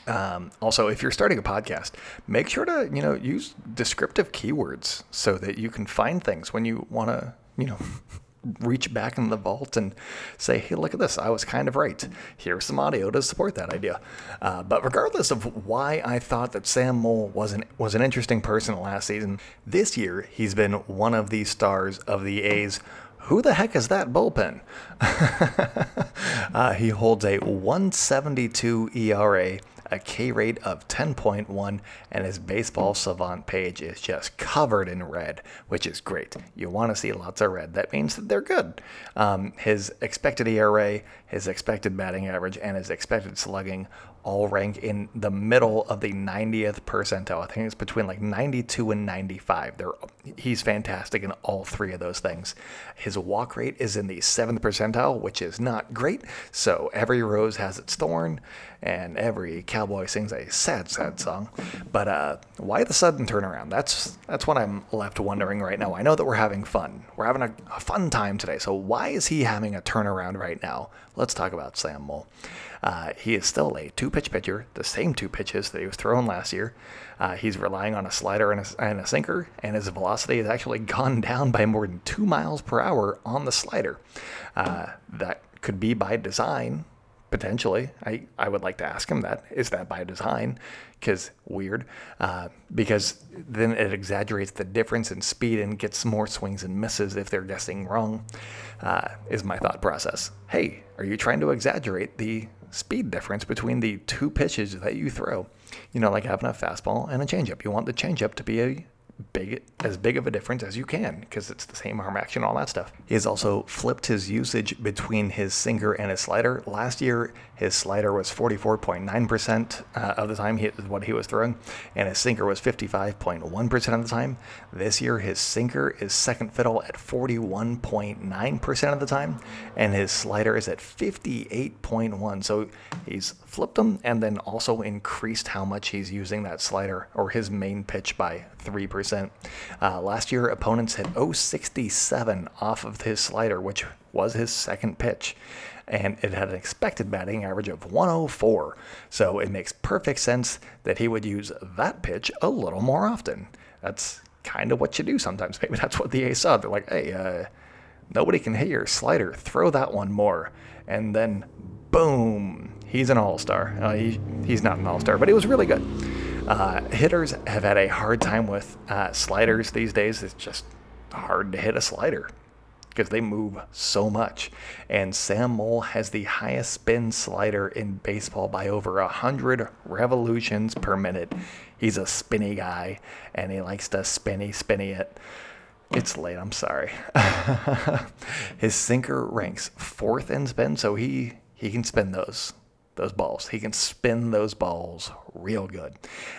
Um, 0.06 0.50
also, 0.60 0.88
if 0.88 1.00
you're 1.02 1.12
starting 1.12 1.38
a 1.38 1.42
podcast, 1.42 1.92
make 2.26 2.48
sure 2.48 2.64
to 2.64 2.90
you 2.92 3.02
know 3.02 3.14
use 3.14 3.54
descriptive 3.74 4.32
keywords 4.32 5.04
so 5.10 5.38
that 5.38 5.58
you 5.58 5.70
can 5.70 5.86
find 5.86 6.22
things 6.22 6.52
when 6.52 6.64
you 6.64 6.86
want 6.90 7.08
to 7.08 7.34
you 7.56 7.66
know 7.66 7.78
reach 8.60 8.92
back 8.92 9.18
in 9.18 9.28
the 9.28 9.36
vault 9.36 9.76
and 9.76 9.94
say, 10.38 10.58
hey, 10.58 10.74
look 10.74 10.94
at 10.94 11.00
this. 11.00 11.18
I 11.18 11.28
was 11.28 11.44
kind 11.44 11.68
of 11.68 11.76
right. 11.76 12.06
Here's 12.36 12.64
some 12.64 12.78
audio 12.78 13.10
to 13.10 13.22
support 13.22 13.54
that 13.56 13.72
idea. 13.72 14.00
Uh, 14.40 14.62
but 14.62 14.84
regardless 14.84 15.30
of 15.30 15.66
why 15.66 16.02
I 16.04 16.18
thought 16.18 16.52
that 16.52 16.66
Sam 16.66 16.96
Moll 16.96 17.28
was 17.28 17.52
an, 17.52 17.64
was 17.78 17.94
an 17.94 18.02
interesting 18.02 18.40
person 18.40 18.80
last 18.80 19.06
season, 19.06 19.40
this 19.66 19.96
year 19.96 20.28
he's 20.30 20.54
been 20.54 20.74
one 20.74 21.14
of 21.14 21.30
the 21.30 21.44
stars 21.44 21.98
of 22.00 22.24
the 22.24 22.42
A's. 22.42 22.80
Who 23.26 23.42
the 23.42 23.54
heck 23.54 23.74
is 23.74 23.88
that 23.88 24.12
bullpen? 24.12 24.60
uh, 26.54 26.74
he 26.74 26.90
holds 26.90 27.24
a 27.24 27.38
172 27.38 28.90
ERA 28.94 29.58
a 29.90 29.98
K 29.98 30.32
rate 30.32 30.58
of 30.58 30.86
10.1, 30.88 31.80
and 32.10 32.24
his 32.24 32.38
baseball 32.38 32.94
savant 32.94 33.46
page 33.46 33.82
is 33.82 34.00
just 34.00 34.36
covered 34.36 34.88
in 34.88 35.02
red, 35.02 35.42
which 35.68 35.86
is 35.86 36.00
great. 36.00 36.36
You 36.54 36.70
want 36.70 36.90
to 36.92 36.96
see 36.96 37.12
lots 37.12 37.40
of 37.40 37.50
red. 37.50 37.74
That 37.74 37.92
means 37.92 38.16
that 38.16 38.28
they're 38.28 38.40
good. 38.40 38.80
Um, 39.14 39.52
his 39.58 39.92
expected 40.00 40.48
ERA, 40.48 41.00
his 41.26 41.48
expected 41.48 41.96
batting 41.96 42.26
average, 42.28 42.58
and 42.58 42.76
his 42.76 42.90
expected 42.90 43.38
slugging 43.38 43.88
all 44.26 44.48
rank 44.48 44.78
in 44.78 45.08
the 45.14 45.30
middle 45.30 45.84
of 45.84 46.00
the 46.00 46.12
90th 46.12 46.80
percentile. 46.80 47.42
I 47.42 47.46
think 47.46 47.66
it's 47.66 47.76
between 47.76 48.08
like 48.08 48.20
92 48.20 48.90
and 48.90 49.06
95. 49.06 49.76
They're, 49.76 49.92
he's 50.36 50.62
fantastic 50.62 51.22
in 51.22 51.30
all 51.44 51.64
three 51.64 51.92
of 51.92 52.00
those 52.00 52.18
things. 52.18 52.56
His 52.96 53.16
walk 53.16 53.56
rate 53.56 53.76
is 53.78 53.96
in 53.96 54.08
the 54.08 54.18
7th 54.18 54.58
percentile, 54.58 55.20
which 55.20 55.40
is 55.40 55.60
not 55.60 55.94
great. 55.94 56.22
So 56.50 56.90
every 56.92 57.22
rose 57.22 57.56
has 57.58 57.78
its 57.78 57.94
thorn, 57.94 58.40
and 58.82 59.16
every 59.16 59.62
cowboy 59.62 60.06
sings 60.06 60.32
a 60.32 60.50
sad, 60.50 60.90
sad 60.90 61.20
song. 61.20 61.48
But 61.92 62.08
uh, 62.08 62.36
why 62.56 62.82
the 62.82 62.92
sudden 62.92 63.26
turnaround? 63.26 63.70
That's 63.70 64.18
that's 64.26 64.46
what 64.46 64.58
I'm 64.58 64.84
left 64.90 65.20
wondering 65.20 65.62
right 65.62 65.78
now. 65.78 65.94
I 65.94 66.02
know 66.02 66.16
that 66.16 66.24
we're 66.24 66.34
having 66.34 66.64
fun. 66.64 67.04
We're 67.16 67.26
having 67.26 67.42
a, 67.42 67.54
a 67.74 67.80
fun 67.80 68.10
time 68.10 68.38
today. 68.38 68.58
So 68.58 68.74
why 68.74 69.08
is 69.08 69.28
he 69.28 69.44
having 69.44 69.74
a 69.76 69.80
turnaround 69.80 70.36
right 70.36 70.60
now? 70.62 70.90
Let's 71.16 71.34
talk 71.34 71.52
about 71.52 71.76
Sam 71.76 72.02
Moll. 72.02 72.26
Uh, 72.82 73.12
he 73.18 73.34
is 73.34 73.46
still 73.46 73.74
a 73.76 73.88
two 73.90 74.10
pitch 74.10 74.30
pitcher, 74.30 74.66
the 74.74 74.84
same 74.84 75.14
two 75.14 75.28
pitches 75.28 75.70
that 75.70 75.80
he 75.80 75.86
was 75.86 75.96
throwing 75.96 76.26
last 76.26 76.52
year. 76.52 76.74
Uh, 77.18 77.34
he's 77.36 77.56
relying 77.56 77.94
on 77.94 78.06
a 78.06 78.10
slider 78.10 78.52
and 78.52 78.60
a, 78.60 78.82
and 78.82 79.00
a, 79.00 79.06
sinker, 79.06 79.48
and 79.62 79.74
his 79.74 79.88
velocity 79.88 80.38
has 80.38 80.46
actually 80.46 80.78
gone 80.96 81.20
down 81.20 81.50
by 81.50 81.64
more 81.66 81.86
than 81.86 82.00
two 82.04 82.26
miles 82.26 82.60
per 82.60 82.80
hour 82.80 83.18
on 83.24 83.44
the 83.46 83.52
slider. 83.52 83.98
Uh, 84.54 84.86
that 85.08 85.42
could 85.62 85.80
be 85.80 85.94
by 85.94 86.16
design, 86.16 86.84
potentially. 87.30 87.90
I, 88.04 88.22
I 88.38 88.48
would 88.48 88.62
like 88.62 88.76
to 88.78 88.86
ask 88.86 89.10
him 89.10 89.22
that. 89.22 89.44
Is 89.50 89.70
that 89.70 89.88
by 89.88 90.04
design? 90.04 90.58
Because 90.98 91.30
weird. 91.44 91.84
Uh, 92.18 92.48
because 92.74 93.24
then 93.32 93.72
it 93.72 93.92
exaggerates 93.92 94.50
the 94.50 94.64
difference 94.64 95.10
in 95.10 95.20
speed 95.20 95.60
and 95.60 95.78
gets 95.78 96.04
more 96.04 96.26
swings 96.26 96.62
and 96.62 96.80
misses 96.80 97.16
if 97.16 97.30
they're 97.30 97.42
guessing 97.42 97.86
wrong, 97.86 98.24
uh, 98.80 99.08
is 99.30 99.44
my 99.44 99.58
thought 99.58 99.82
process. 99.82 100.30
Hey, 100.48 100.84
are 100.98 101.04
you 101.04 101.16
trying 101.16 101.40
to 101.40 101.50
exaggerate 101.50 102.18
the 102.18 102.48
speed 102.70 103.10
difference 103.10 103.44
between 103.44 103.80
the 103.80 103.98
two 103.98 104.30
pitches 104.30 104.78
that 104.80 104.96
you 104.96 105.10
throw. 105.10 105.46
You 105.92 106.00
know, 106.00 106.10
like 106.10 106.24
having 106.24 106.48
a 106.48 106.52
fastball 106.52 107.10
and 107.10 107.22
a 107.22 107.26
changeup. 107.26 107.64
You 107.64 107.70
want 107.70 107.86
the 107.86 107.92
changeup 107.92 108.34
to 108.34 108.44
be 108.44 108.60
a 108.60 108.86
big 109.32 109.62
as 109.82 109.96
big 109.96 110.16
of 110.16 110.26
a 110.26 110.30
difference 110.30 110.62
as 110.62 110.76
you 110.76 110.84
can 110.84 111.20
because 111.20 111.50
it's 111.50 111.64
the 111.64 111.76
same 111.76 112.00
arm 112.00 112.16
action, 112.16 112.44
all 112.44 112.54
that 112.56 112.68
stuff. 112.68 112.92
He 113.06 113.14
has 113.14 113.26
also 113.26 113.62
flipped 113.62 114.06
his 114.06 114.30
usage 114.30 114.82
between 114.82 115.30
his 115.30 115.54
sinker 115.54 115.92
and 115.92 116.10
his 116.10 116.20
slider. 116.20 116.62
Last 116.66 117.00
year, 117.00 117.32
his 117.54 117.74
slider 117.74 118.12
was 118.12 118.28
44.9% 118.30 119.84
uh, 119.94 120.00
of 120.16 120.28
the 120.28 120.34
time 120.34 120.58
he, 120.58 120.66
what 120.66 121.04
he 121.04 121.12
was 121.12 121.26
throwing, 121.26 121.56
and 121.94 122.08
his 122.08 122.18
sinker 122.18 122.44
was 122.44 122.60
55.1% 122.60 123.94
of 123.94 124.02
the 124.02 124.08
time. 124.08 124.36
This 124.72 125.00
year, 125.00 125.18
his 125.18 125.38
sinker 125.38 125.96
is 125.98 126.12
second 126.12 126.52
fiddle 126.52 126.82
at 126.82 126.94
41.9% 126.94 128.92
of 128.92 129.00
the 129.00 129.06
time, 129.06 129.40
and 129.76 129.94
his 129.94 130.12
slider 130.12 130.56
is 130.56 130.68
at 130.68 130.78
58.1. 130.78 132.44
So 132.44 132.68
he's 133.06 133.34
flipped 133.56 133.78
him 133.78 133.98
and 134.04 134.22
then 134.22 134.36
also 134.40 134.82
increased 134.82 135.48
how 135.48 135.64
much 135.64 135.88
he's 135.88 136.12
using 136.12 136.42
that 136.42 136.60
slider 136.60 137.08
or 137.14 137.30
his 137.30 137.50
main 137.50 137.82
pitch 137.82 138.14
by 138.18 138.44
3%. 138.62 139.30
Uh, 139.80 139.98
last 140.02 140.30
year, 140.30 140.46
opponents 140.48 140.96
hit 140.96 141.06
067 141.16 142.48
off 142.60 142.84
of 142.84 143.00
his 143.00 143.18
slider, 143.18 143.58
which 143.58 143.86
was 144.12 144.34
his 144.34 144.50
second 144.50 144.98
pitch 144.98 145.34
and 145.88 146.18
it 146.20 146.34
had 146.34 146.50
an 146.50 146.54
expected 146.54 147.10
batting 147.10 147.44
average 147.44 147.68
of 147.68 147.90
104. 147.90 148.76
So 149.08 149.38
it 149.38 149.50
makes 149.50 149.72
perfect 149.72 150.18
sense 150.18 150.58
that 150.82 150.98
he 150.98 151.08
would 151.08 151.24
use 151.24 151.50
that 151.78 152.02
pitch 152.02 152.30
a 152.42 152.50
little 152.50 152.82
more 152.82 153.06
often. 153.06 153.48
That's 153.80 154.20
kind 154.42 154.70
of 154.70 154.80
what 154.80 154.98
you 154.98 155.04
do 155.04 155.18
sometimes. 155.18 155.58
Maybe 155.62 155.76
that's 155.76 155.98
what 155.98 156.10
the 156.10 156.24
A's 156.24 156.40
saw. 156.40 156.58
They're 156.58 156.68
like, 156.68 156.90
hey, 156.90 157.12
uh, 157.12 157.44
nobody 158.14 158.38
can 158.38 158.54
hit 158.54 158.68
your 158.68 158.86
slider. 158.86 159.32
Throw 159.32 159.70
that 159.70 159.94
one 159.94 160.12
more. 160.12 160.52
And 160.86 161.14
then, 161.14 161.46
boom, 161.90 162.75
he's 162.86 163.10
an 163.10 163.18
all 163.18 163.38
star. 163.38 163.76
Uh, 163.80 163.94
he, 163.94 164.20
he's 164.44 164.62
not 164.62 164.78
an 164.78 164.86
all 164.86 165.00
star, 165.00 165.18
but 165.18 165.28
he 165.28 165.34
was 165.34 165.46
really 165.46 165.66
good. 165.66 165.82
Uh, 166.46 166.80
hitters 166.90 167.32
have 167.46 167.64
had 167.64 167.76
a 167.76 167.88
hard 167.88 168.20
time 168.20 168.46
with 168.46 168.76
uh, 168.88 169.12
sliders 169.12 169.72
these 169.72 169.92
days. 169.92 170.22
It's 170.22 170.34
just 170.34 170.64
hard 171.12 171.52
to 171.52 171.58
hit 171.58 171.76
a 171.76 171.80
slider 171.80 172.28
because 172.96 173.08
they 173.10 173.20
move 173.20 173.58
so 173.72 174.08
much. 174.08 174.50
And 174.88 175.14
Sam 175.14 175.52
Moll 175.52 175.82
has 175.82 176.10
the 176.10 176.24
highest 176.24 176.72
spin 176.72 177.12
slider 177.12 177.68
in 177.68 177.96
baseball 177.96 178.48
by 178.48 178.68
over 178.68 179.02
100 179.02 179.68
revolutions 179.84 180.74
per 180.74 180.96
minute. 180.96 181.32
He's 181.76 181.98
a 181.98 182.06
spinny 182.06 182.54
guy 182.54 183.00
and 183.34 183.52
he 183.52 183.60
likes 183.60 183.88
to 183.88 184.02
spinny, 184.04 184.52
spinny 184.52 184.90
it. 184.90 185.18
It's 185.90 186.16
late, 186.16 186.36
I'm 186.36 186.52
sorry. 186.52 186.90
His 188.56 188.74
sinker 188.74 189.24
ranks 189.26 189.70
fourth 189.76 190.30
in 190.30 190.46
spin, 190.46 190.76
so 190.76 190.96
he, 190.96 191.34
he 191.54 191.70
can 191.70 191.84
spin 191.84 192.10
those 192.10 192.54
those 192.96 193.12
balls. 193.12 193.48
He 193.48 193.60
can 193.60 193.72
spin 193.72 194.30
those 194.30 194.54
balls 194.54 195.10
real 195.34 195.66
good. 195.66 195.94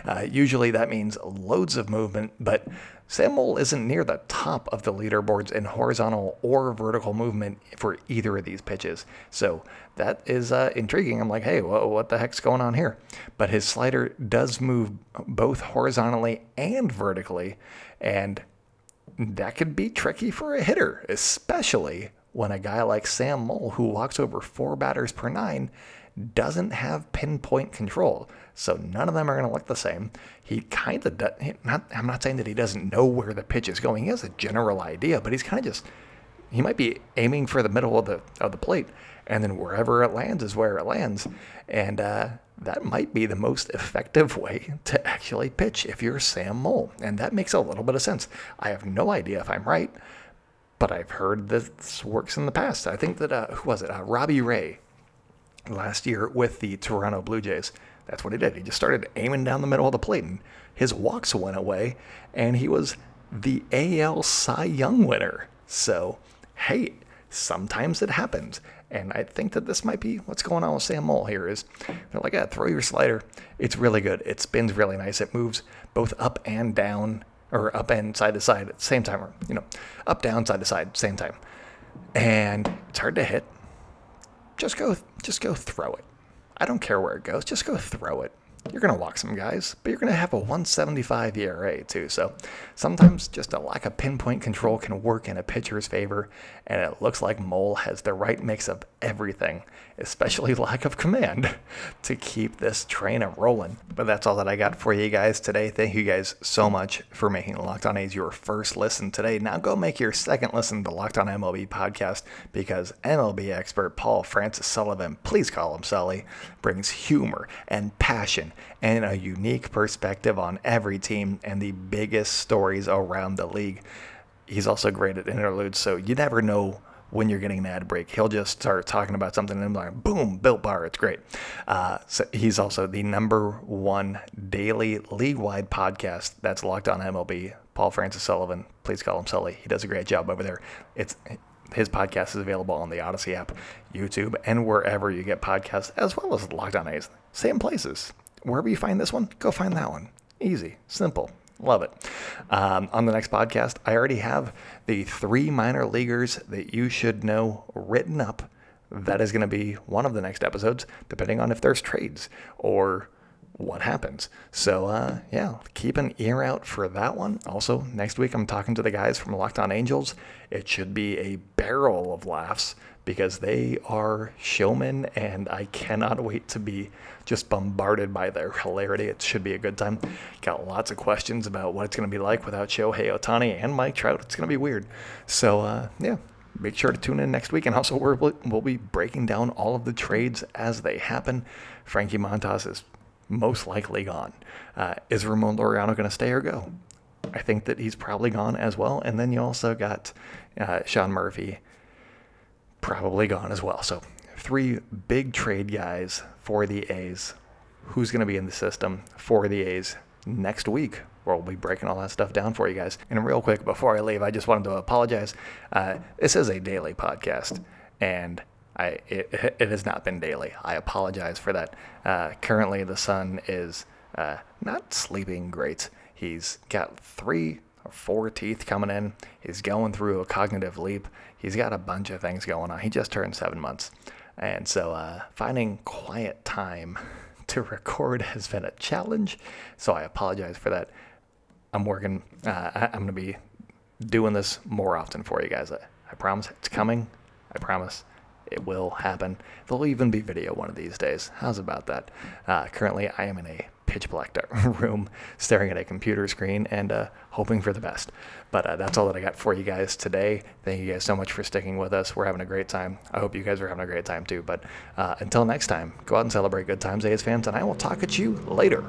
Uh, 0.05 0.25
usually 0.29 0.71
that 0.71 0.89
means 0.89 1.17
loads 1.23 1.77
of 1.77 1.89
movement, 1.89 2.33
but 2.39 2.67
Sam 3.07 3.35
Moll 3.35 3.57
isn't 3.57 3.87
near 3.87 4.03
the 4.03 4.19
top 4.27 4.67
of 4.71 4.83
the 4.83 4.93
leaderboards 4.93 5.51
in 5.51 5.63
horizontal 5.63 6.37
or 6.41 6.73
vertical 6.73 7.13
movement 7.13 7.59
for 7.77 7.97
either 8.09 8.37
of 8.37 8.43
these 8.43 8.59
pitches. 8.59 9.05
So 9.31 9.63
that 9.95 10.21
is 10.25 10.51
uh, 10.51 10.71
intriguing. 10.75 11.21
I'm 11.21 11.29
like, 11.29 11.43
hey, 11.43 11.61
what 11.61 12.09
the 12.09 12.17
heck's 12.17 12.41
going 12.41 12.59
on 12.59 12.73
here? 12.73 12.97
But 13.37 13.49
his 13.49 13.63
slider 13.63 14.09
does 14.09 14.59
move 14.59 14.91
both 15.25 15.61
horizontally 15.61 16.41
and 16.57 16.91
vertically, 16.91 17.55
and 18.01 18.41
that 19.17 19.55
could 19.55 19.75
be 19.75 19.89
tricky 19.89 20.29
for 20.29 20.53
a 20.53 20.63
hitter, 20.63 21.05
especially 21.07 22.09
when 22.33 22.51
a 22.51 22.59
guy 22.59 22.83
like 22.83 23.07
Sam 23.07 23.45
Moll, 23.45 23.71
who 23.71 23.85
walks 23.85 24.19
over 24.19 24.41
four 24.41 24.75
batters 24.75 25.11
per 25.11 25.29
nine, 25.29 25.71
doesn't 26.33 26.71
have 26.71 27.11
pinpoint 27.11 27.71
control. 27.71 28.29
So 28.55 28.75
none 28.75 29.07
of 29.07 29.13
them 29.13 29.29
are 29.29 29.35
going 29.35 29.47
to 29.47 29.53
look 29.53 29.67
the 29.67 29.75
same. 29.75 30.11
He 30.41 30.61
kind 30.61 31.05
of 31.05 31.17
does, 31.17 31.31
not, 31.63 31.85
I'm 31.95 32.07
not 32.07 32.23
saying 32.23 32.37
that 32.37 32.47
he 32.47 32.53
doesn't 32.55 32.91
know 32.91 33.05
where 33.05 33.33
the 33.33 33.43
pitch 33.43 33.69
is 33.69 33.79
going. 33.79 34.05
He 34.05 34.09
has 34.09 34.23
a 34.23 34.29
general 34.29 34.81
idea, 34.81 35.21
but 35.21 35.31
he's 35.31 35.43
kind 35.43 35.59
of 35.59 35.65
just, 35.65 35.85
he 36.49 36.61
might 36.61 36.77
be 36.77 36.99
aiming 37.17 37.47
for 37.47 37.61
the 37.61 37.69
middle 37.69 37.99
of 37.99 38.05
the, 38.05 38.21
of 38.41 38.51
the 38.51 38.57
plate. 38.57 38.87
And 39.27 39.43
then 39.43 39.57
wherever 39.57 40.03
it 40.03 40.13
lands 40.13 40.43
is 40.43 40.55
where 40.55 40.77
it 40.77 40.85
lands. 40.85 41.27
And 41.67 42.01
uh, 42.01 42.29
that 42.59 42.83
might 42.83 43.13
be 43.13 43.25
the 43.25 43.35
most 43.35 43.69
effective 43.71 44.37
way 44.37 44.73
to 44.85 45.05
actually 45.05 45.49
pitch 45.49 45.85
if 45.85 46.01
you're 46.01 46.19
Sam 46.19 46.57
Moll. 46.57 46.91
And 47.01 47.19
that 47.19 47.33
makes 47.33 47.53
a 47.53 47.59
little 47.59 47.83
bit 47.83 47.95
of 47.95 48.01
sense. 48.01 48.27
I 48.59 48.69
have 48.69 48.85
no 48.85 49.11
idea 49.11 49.41
if 49.41 49.49
I'm 49.49 49.65
right, 49.65 49.93
but 50.79 50.91
I've 50.91 51.11
heard 51.11 51.49
this 51.49 52.03
works 52.03 52.37
in 52.37 52.45
the 52.45 52.51
past. 52.51 52.87
I 52.87 52.95
think 52.95 53.17
that, 53.17 53.31
uh, 53.31 53.47
who 53.47 53.69
was 53.69 53.81
it? 53.81 53.91
Uh, 53.91 54.01
Robbie 54.01 54.41
Ray 54.41 54.79
last 55.75 56.05
year 56.05 56.27
with 56.27 56.59
the 56.59 56.77
Toronto 56.77 57.21
Blue 57.21 57.41
Jays. 57.41 57.71
That's 58.07 58.23
what 58.23 58.33
he 58.33 58.39
did. 58.39 58.55
He 58.55 58.63
just 58.63 58.77
started 58.77 59.07
aiming 59.15 59.43
down 59.43 59.61
the 59.61 59.67
middle 59.67 59.85
of 59.85 59.91
the 59.91 59.99
plate, 59.99 60.23
and 60.23 60.39
his 60.73 60.93
walks 60.93 61.35
went 61.35 61.57
away, 61.57 61.97
and 62.33 62.57
he 62.57 62.67
was 62.67 62.95
the 63.31 63.63
AL 63.71 64.23
Cy 64.23 64.63
Young 64.65 65.05
winner. 65.05 65.47
So, 65.65 66.17
hey, 66.55 66.93
sometimes 67.29 68.01
it 68.01 68.11
happens. 68.11 68.61
And 68.89 69.11
I 69.11 69.23
think 69.23 69.51
that 69.51 69.65
this 69.65 69.83
might 69.83 69.99
be 69.99 70.17
what's 70.17 70.41
going 70.41 70.63
on 70.63 70.75
with 70.75 70.83
Sam 70.83 71.03
Moll 71.03 71.25
here 71.25 71.47
is 71.47 71.65
they're 71.87 72.21
like, 72.21 72.31
yeah, 72.33 72.45
throw 72.45 72.67
your 72.67 72.81
slider. 72.81 73.21
It's 73.59 73.75
really 73.75 73.99
good. 73.99 74.23
It 74.25 74.39
spins 74.39 74.71
really 74.71 74.95
nice. 74.95 75.19
It 75.19 75.33
moves 75.33 75.61
both 75.93 76.13
up 76.17 76.39
and 76.45 76.73
down, 76.73 77.25
or 77.51 77.75
up 77.75 77.91
and 77.91 78.15
side 78.15 78.35
to 78.35 78.39
side 78.41 78.69
at 78.69 78.77
the 78.77 78.83
same 78.83 79.03
time, 79.03 79.21
or, 79.21 79.33
you 79.49 79.55
know, 79.55 79.63
up, 80.05 80.21
down, 80.21 80.45
side 80.45 80.61
to 80.61 80.65
side, 80.65 80.95
same 80.95 81.17
time. 81.17 81.33
And 82.15 82.71
it's 82.87 82.99
hard 82.99 83.15
to 83.15 83.25
hit 83.25 83.43
just 84.57 84.77
go 84.77 84.95
just 85.23 85.41
go 85.41 85.53
throw 85.53 85.93
it. 85.93 86.03
I 86.57 86.65
don't 86.65 86.79
care 86.79 86.99
where 86.99 87.15
it 87.15 87.23
goes. 87.23 87.45
Just 87.45 87.65
go 87.65 87.77
throw 87.77 88.21
it. 88.21 88.31
You're 88.71 88.81
going 88.81 88.93
to 88.93 88.99
walk 88.99 89.17
some 89.17 89.35
guys, 89.35 89.75
but 89.81 89.89
you're 89.89 89.99
going 89.99 90.11
to 90.11 90.17
have 90.17 90.33
a 90.33 90.37
175 90.37 91.37
ERA 91.37 91.83
too. 91.83 92.09
So 92.09 92.33
sometimes 92.75 93.27
just 93.27 93.53
a 93.53 93.59
lack 93.59 93.85
of 93.85 93.97
pinpoint 93.97 94.41
control 94.41 94.77
can 94.77 95.01
work 95.01 95.27
in 95.27 95.37
a 95.37 95.43
pitcher's 95.43 95.87
favor, 95.87 96.29
and 96.65 96.81
it 96.81 97.01
looks 97.01 97.21
like 97.21 97.39
Moll 97.39 97.75
has 97.75 98.01
the 98.01 98.13
right 98.13 98.41
mix 98.41 98.67
of 98.67 98.83
everything, 99.01 99.63
especially 99.97 100.53
lack 100.55 100.85
of 100.85 100.97
command, 100.97 101.55
to 102.03 102.15
keep 102.15 102.57
this 102.57 102.85
train 102.85 103.21
a 103.21 103.29
rolling. 103.29 103.77
But 103.93 104.05
that's 104.05 104.27
all 104.27 104.35
that 104.37 104.47
I 104.47 104.55
got 104.55 104.75
for 104.75 104.93
you 104.93 105.09
guys 105.09 105.39
today. 105.39 105.69
Thank 105.69 105.93
you 105.95 106.03
guys 106.03 106.35
so 106.41 106.69
much 106.69 107.01
for 107.09 107.29
making 107.29 107.55
Locked 107.57 107.85
On 107.85 107.97
A's 107.97 108.15
your 108.15 108.31
first 108.31 108.77
listen 108.77 109.11
today. 109.11 109.39
Now 109.39 109.57
go 109.57 109.75
make 109.75 109.99
your 109.99 110.13
second 110.13 110.53
listen 110.53 110.83
to 110.83 110.91
Locked 110.91 111.17
On 111.17 111.27
MLB 111.27 111.67
podcast 111.67 112.23
because 112.51 112.93
MLB 113.03 113.49
expert 113.49 113.97
Paul 113.97 114.23
Francis 114.23 114.67
Sullivan, 114.67 115.17
please 115.23 115.49
call 115.49 115.75
him 115.75 115.83
Sully, 115.83 116.25
brings 116.61 116.89
humor 116.89 117.47
and 117.67 117.97
passion 117.99 118.53
and 118.81 119.05
a 119.05 119.17
unique 119.17 119.71
perspective 119.71 120.37
on 120.37 120.59
every 120.63 120.99
team 120.99 121.39
and 121.43 121.61
the 121.61 121.71
biggest 121.71 122.33
stories 122.33 122.87
around 122.87 123.35
the 123.35 123.45
league. 123.45 123.81
He's 124.45 124.67
also 124.67 124.91
great 124.91 125.17
at 125.17 125.27
interludes, 125.27 125.77
so 125.77 125.97
you 125.97 126.15
never 126.15 126.41
know 126.41 126.81
when 127.09 127.29
you're 127.29 127.39
getting 127.39 127.59
an 127.59 127.65
ad 127.65 127.87
break. 127.87 128.09
He'll 128.09 128.27
just 128.27 128.61
start 128.61 128.85
talking 128.85 129.15
about 129.15 129.33
something 129.33 129.55
and 129.55 129.65
I'm 129.65 129.73
like, 129.73 130.03
boom, 130.03 130.37
Built 130.37 130.61
Bar. 130.61 130.85
It's 130.85 130.97
great. 130.97 131.19
Uh, 131.67 131.99
so 132.07 132.25
he's 132.33 132.59
also 132.59 132.87
the 132.87 133.03
number 133.03 133.51
one 133.61 134.19
daily 134.49 134.99
league 135.11 135.37
wide 135.37 135.69
podcast 135.69 136.35
that's 136.41 136.63
locked 136.63 136.89
on 136.89 136.99
MLB. 136.99 137.53
Paul 137.73 137.91
Francis 137.91 138.23
Sullivan, 138.23 138.65
please 138.83 139.03
call 139.03 139.19
him 139.19 139.27
Sully. 139.27 139.57
He 139.61 139.69
does 139.69 139.83
a 139.83 139.87
great 139.87 140.07
job 140.07 140.29
over 140.29 140.43
there. 140.43 140.61
It's 140.95 141.15
his 141.73 141.89
podcast 141.89 142.29
is 142.29 142.37
available 142.37 142.75
on 142.75 142.89
the 142.89 142.97
Audacy 142.97 143.33
app, 143.33 143.51
YouTube, 143.93 144.35
and 144.45 144.65
wherever 144.65 145.11
you 145.11 145.23
get 145.23 145.41
podcasts, 145.41 145.91
as 145.97 146.15
well 146.15 146.33
as 146.33 146.51
Locked 146.51 146.75
On 146.75 146.87
A's. 146.87 147.09
Same 147.33 147.59
places 147.59 148.13
wherever 148.47 148.69
you 148.69 148.77
find 148.77 148.99
this 148.99 149.13
one, 149.13 149.29
go 149.39 149.51
find 149.51 149.75
that 149.75 149.91
one. 149.91 150.09
Easy, 150.39 150.77
simple. 150.87 151.31
Love 151.59 151.81
it. 151.81 151.91
Um, 152.51 152.87
on 152.93 153.05
the 153.05 153.11
next 153.11 153.31
podcast, 153.31 153.77
I 153.85 153.95
already 153.95 154.17
have 154.17 154.53
the 154.85 155.03
three 155.03 155.49
minor 155.49 155.85
leaguers 155.85 156.35
that 156.49 156.73
you 156.73 156.89
should 156.89 157.23
know 157.23 157.63
written 157.73 158.21
up. 158.21 158.49
That 158.91 159.21
is 159.21 159.31
going 159.31 159.41
to 159.41 159.47
be 159.47 159.73
one 159.73 160.05
of 160.05 160.13
the 160.13 160.21
next 160.21 160.43
episodes, 160.43 160.85
depending 161.09 161.39
on 161.39 161.51
if 161.51 161.59
there's 161.59 161.81
trades 161.81 162.29
or 162.57 163.09
what 163.57 163.81
happens. 163.81 164.29
So, 164.51 164.85
uh, 164.85 165.19
yeah, 165.31 165.55
keep 165.73 165.97
an 165.97 166.13
ear 166.19 166.43
out 166.43 166.65
for 166.65 166.87
that 166.87 167.17
one. 167.17 167.39
Also, 167.45 167.81
next 167.93 168.19
week, 168.19 168.33
I'm 168.33 168.45
talking 168.45 168.75
to 168.75 168.83
the 168.83 168.91
guys 168.91 169.17
from 169.17 169.35
Locked 169.35 169.59
On 169.59 169.71
Angels. 169.71 170.15
It 170.51 170.67
should 170.67 170.93
be 170.93 171.17
a 171.17 171.35
barrel 171.35 172.13
of 172.13 172.25
laughs 172.25 172.75
because 173.03 173.39
they 173.39 173.77
are 173.85 174.33
showmen, 174.37 175.05
and 175.15 175.47
I 175.49 175.65
cannot 175.65 176.21
wait 176.21 176.47
to 176.49 176.59
be 176.59 176.91
just 177.25 177.49
bombarded 177.49 178.13
by 178.13 178.29
their 178.29 178.51
hilarity. 178.51 179.05
It 179.05 179.21
should 179.21 179.43
be 179.43 179.53
a 179.53 179.57
good 179.57 179.77
time. 179.77 179.99
Got 180.41 180.67
lots 180.67 180.91
of 180.91 180.97
questions 180.97 181.47
about 181.47 181.73
what 181.73 181.85
it's 181.85 181.95
going 181.95 182.09
to 182.09 182.13
be 182.13 182.21
like 182.21 182.45
without 182.45 182.67
Shohei 182.67 183.17
Ohtani 183.17 183.63
and 183.63 183.73
Mike 183.73 183.95
Trout. 183.95 184.21
It's 184.21 184.35
going 184.35 184.47
to 184.47 184.51
be 184.51 184.57
weird. 184.57 184.85
So, 185.25 185.61
uh, 185.61 185.89
yeah, 185.99 186.17
make 186.59 186.75
sure 186.75 186.91
to 186.91 186.99
tune 186.99 187.19
in 187.19 187.31
next 187.31 187.51
week. 187.51 187.65
And 187.65 187.75
also, 187.75 187.97
we 187.97 188.31
will 188.49 188.61
be 188.61 188.77
breaking 188.77 189.25
down 189.25 189.51
all 189.51 189.73
of 189.73 189.85
the 189.85 189.93
trades 189.93 190.43
as 190.53 190.81
they 190.81 190.97
happen. 190.97 191.45
Frankie 191.85 192.17
Montas 192.17 192.69
is 192.69 192.83
most 193.29 193.67
likely 193.67 194.03
gone. 194.03 194.33
Uh, 194.75 194.95
is 195.09 195.25
Ramon 195.25 195.57
Laureano 195.57 195.95
going 195.95 196.09
to 196.09 196.11
stay 196.11 196.31
or 196.31 196.41
go? 196.41 196.71
I 197.33 197.41
think 197.41 197.65
that 197.65 197.79
he's 197.79 197.95
probably 197.95 198.29
gone 198.29 198.55
as 198.55 198.77
well. 198.77 199.01
And 199.01 199.19
then 199.19 199.31
you 199.33 199.41
also 199.41 199.75
got 199.75 200.13
uh, 200.59 200.81
Sean 200.85 201.11
Murphy 201.11 201.59
probably 202.81 203.27
gone 203.27 203.51
as 203.51 203.61
well. 203.61 203.83
So 203.83 204.01
three 204.37 204.79
big 205.07 205.33
trade 205.33 205.71
guys 205.71 206.23
for 206.39 206.65
the 206.65 206.89
A's. 206.91 207.33
Who's 207.83 208.11
going 208.11 208.21
to 208.21 208.25
be 208.25 208.37
in 208.37 208.45
the 208.45 208.51
system 208.51 209.03
for 209.17 209.47
the 209.47 209.61
A's 209.61 209.95
next 210.25 210.67
week? 210.67 211.01
Where 211.23 211.35
we'll 211.35 211.45
be 211.45 211.55
breaking 211.55 211.89
all 211.89 211.99
that 211.99 212.11
stuff 212.11 212.31
down 212.31 212.53
for 212.53 212.69
you 212.69 212.75
guys. 212.75 212.97
And 213.09 213.25
real 213.25 213.41
quick, 213.41 213.65
before 213.65 213.97
I 213.97 214.01
leave, 214.01 214.21
I 214.21 214.31
just 214.31 214.47
wanted 214.47 214.63
to 214.65 214.75
apologize. 214.75 215.33
Uh, 215.73 215.97
this 216.17 216.37
is 216.37 216.47
a 216.47 216.59
daily 216.59 216.93
podcast, 216.93 217.61
and 217.99 218.41
I 218.77 218.99
it, 219.09 219.29
it, 219.59 219.69
has 219.69 219.85
not 219.85 220.05
been 220.05 220.19
daily. 220.19 220.53
I 220.63 220.75
apologize 220.75 221.39
for 221.39 221.51
that. 221.53 221.75
Uh, 222.05 222.31
currently, 222.41 222.83
the 222.83 222.97
son 222.97 223.41
is 223.47 223.85
uh, 224.15 224.37
not 224.63 224.93
sleeping 224.93 225.49
great. 225.49 225.89
He's 226.13 226.59
got 226.69 226.99
three 226.99 227.59
or 227.83 227.91
four 227.91 228.29
teeth 228.29 228.65
coming 228.65 228.89
in. 228.89 229.13
He's 229.39 229.61
going 229.61 229.93
through 229.93 230.21
a 230.21 230.25
cognitive 230.25 230.77
leap. 230.77 231.07
He's 231.37 231.55
got 231.55 231.73
a 231.73 231.77
bunch 231.77 232.09
of 232.09 232.21
things 232.21 232.45
going 232.45 232.71
on. 232.71 232.79
He 232.79 232.89
just 232.89 233.11
turned 233.11 233.35
seven 233.35 233.59
months. 233.59 233.91
And 234.37 234.67
so 234.67 234.91
uh, 234.91 235.21
finding 235.35 235.79
quiet 235.85 236.43
time 236.45 236.97
to 237.47 237.61
record 237.61 238.21
has 238.21 238.47
been 238.47 238.65
a 238.65 238.71
challenge. 238.71 239.37
So 239.77 239.93
I 239.93 240.03
apologize 240.03 240.57
for 240.57 240.69
that. 240.69 240.89
I'm 241.73 241.85
working, 241.85 242.23
uh, 242.45 242.71
I'm 242.93 243.05
going 243.05 243.07
to 243.07 243.13
be 243.13 243.35
doing 243.99 244.33
this 244.33 244.59
more 244.65 244.97
often 244.97 245.23
for 245.23 245.41
you 245.41 245.49
guys. 245.49 245.71
I, 245.71 245.79
I 246.11 246.15
promise 246.15 246.49
it's 246.49 246.69
coming. 246.69 247.07
I 247.53 247.59
promise 247.59 248.03
it 248.51 248.65
will 248.65 248.89
happen. 248.91 249.37
There'll 249.67 249.85
even 249.85 250.11
be 250.11 250.21
video 250.21 250.53
one 250.53 250.69
of 250.69 250.75
these 250.75 250.97
days. 250.97 251.31
How's 251.35 251.57
about 251.57 251.87
that? 251.87 252.11
Uh, 252.47 252.65
currently, 252.67 253.09
I 253.17 253.25
am 253.25 253.37
in 253.37 253.47
a 253.47 253.67
pitch 253.85 254.09
black 254.09 254.37
room 254.81 255.09
staring 255.37 255.71
at 255.71 255.77
a 255.77 255.83
computer 255.83 256.27
screen 256.27 256.67
and 256.69 256.91
uh, 256.91 257.07
hoping 257.31 257.61
for 257.61 257.73
the 257.73 257.79
best. 257.79 258.11
But 258.51 258.65
uh, 258.65 258.75
that's 258.75 258.97
all 258.97 259.07
that 259.07 259.15
I 259.15 259.21
got 259.21 259.35
for 259.35 259.53
you 259.53 259.63
guys 259.63 259.95
today. 259.95 260.43
Thank 260.63 260.81
you 260.81 260.91
guys 260.91 261.03
so 261.03 261.15
much 261.15 261.31
for 261.31 261.43
sticking 261.43 261.77
with 261.77 261.93
us. 261.93 262.15
We're 262.15 262.25
having 262.25 262.41
a 262.41 262.45
great 262.45 262.67
time. 262.67 262.99
I 263.11 263.19
hope 263.19 263.35
you 263.35 263.43
guys 263.43 263.59
are 263.61 263.67
having 263.67 263.83
a 263.83 263.87
great 263.87 264.05
time 264.05 264.25
too. 264.25 264.43
But 264.43 264.63
uh, 264.97 265.15
until 265.19 265.45
next 265.45 265.67
time, 265.67 265.93
go 266.05 266.17
out 266.17 266.21
and 266.21 266.31
celebrate 266.31 266.67
good 266.67 266.81
times, 266.81 267.05
A's 267.05 267.21
fans, 267.21 267.47
and 267.47 267.57
I 267.57 267.63
will 267.63 267.75
talk 267.75 268.03
at 268.03 268.17
you 268.17 268.33
later. 268.47 268.83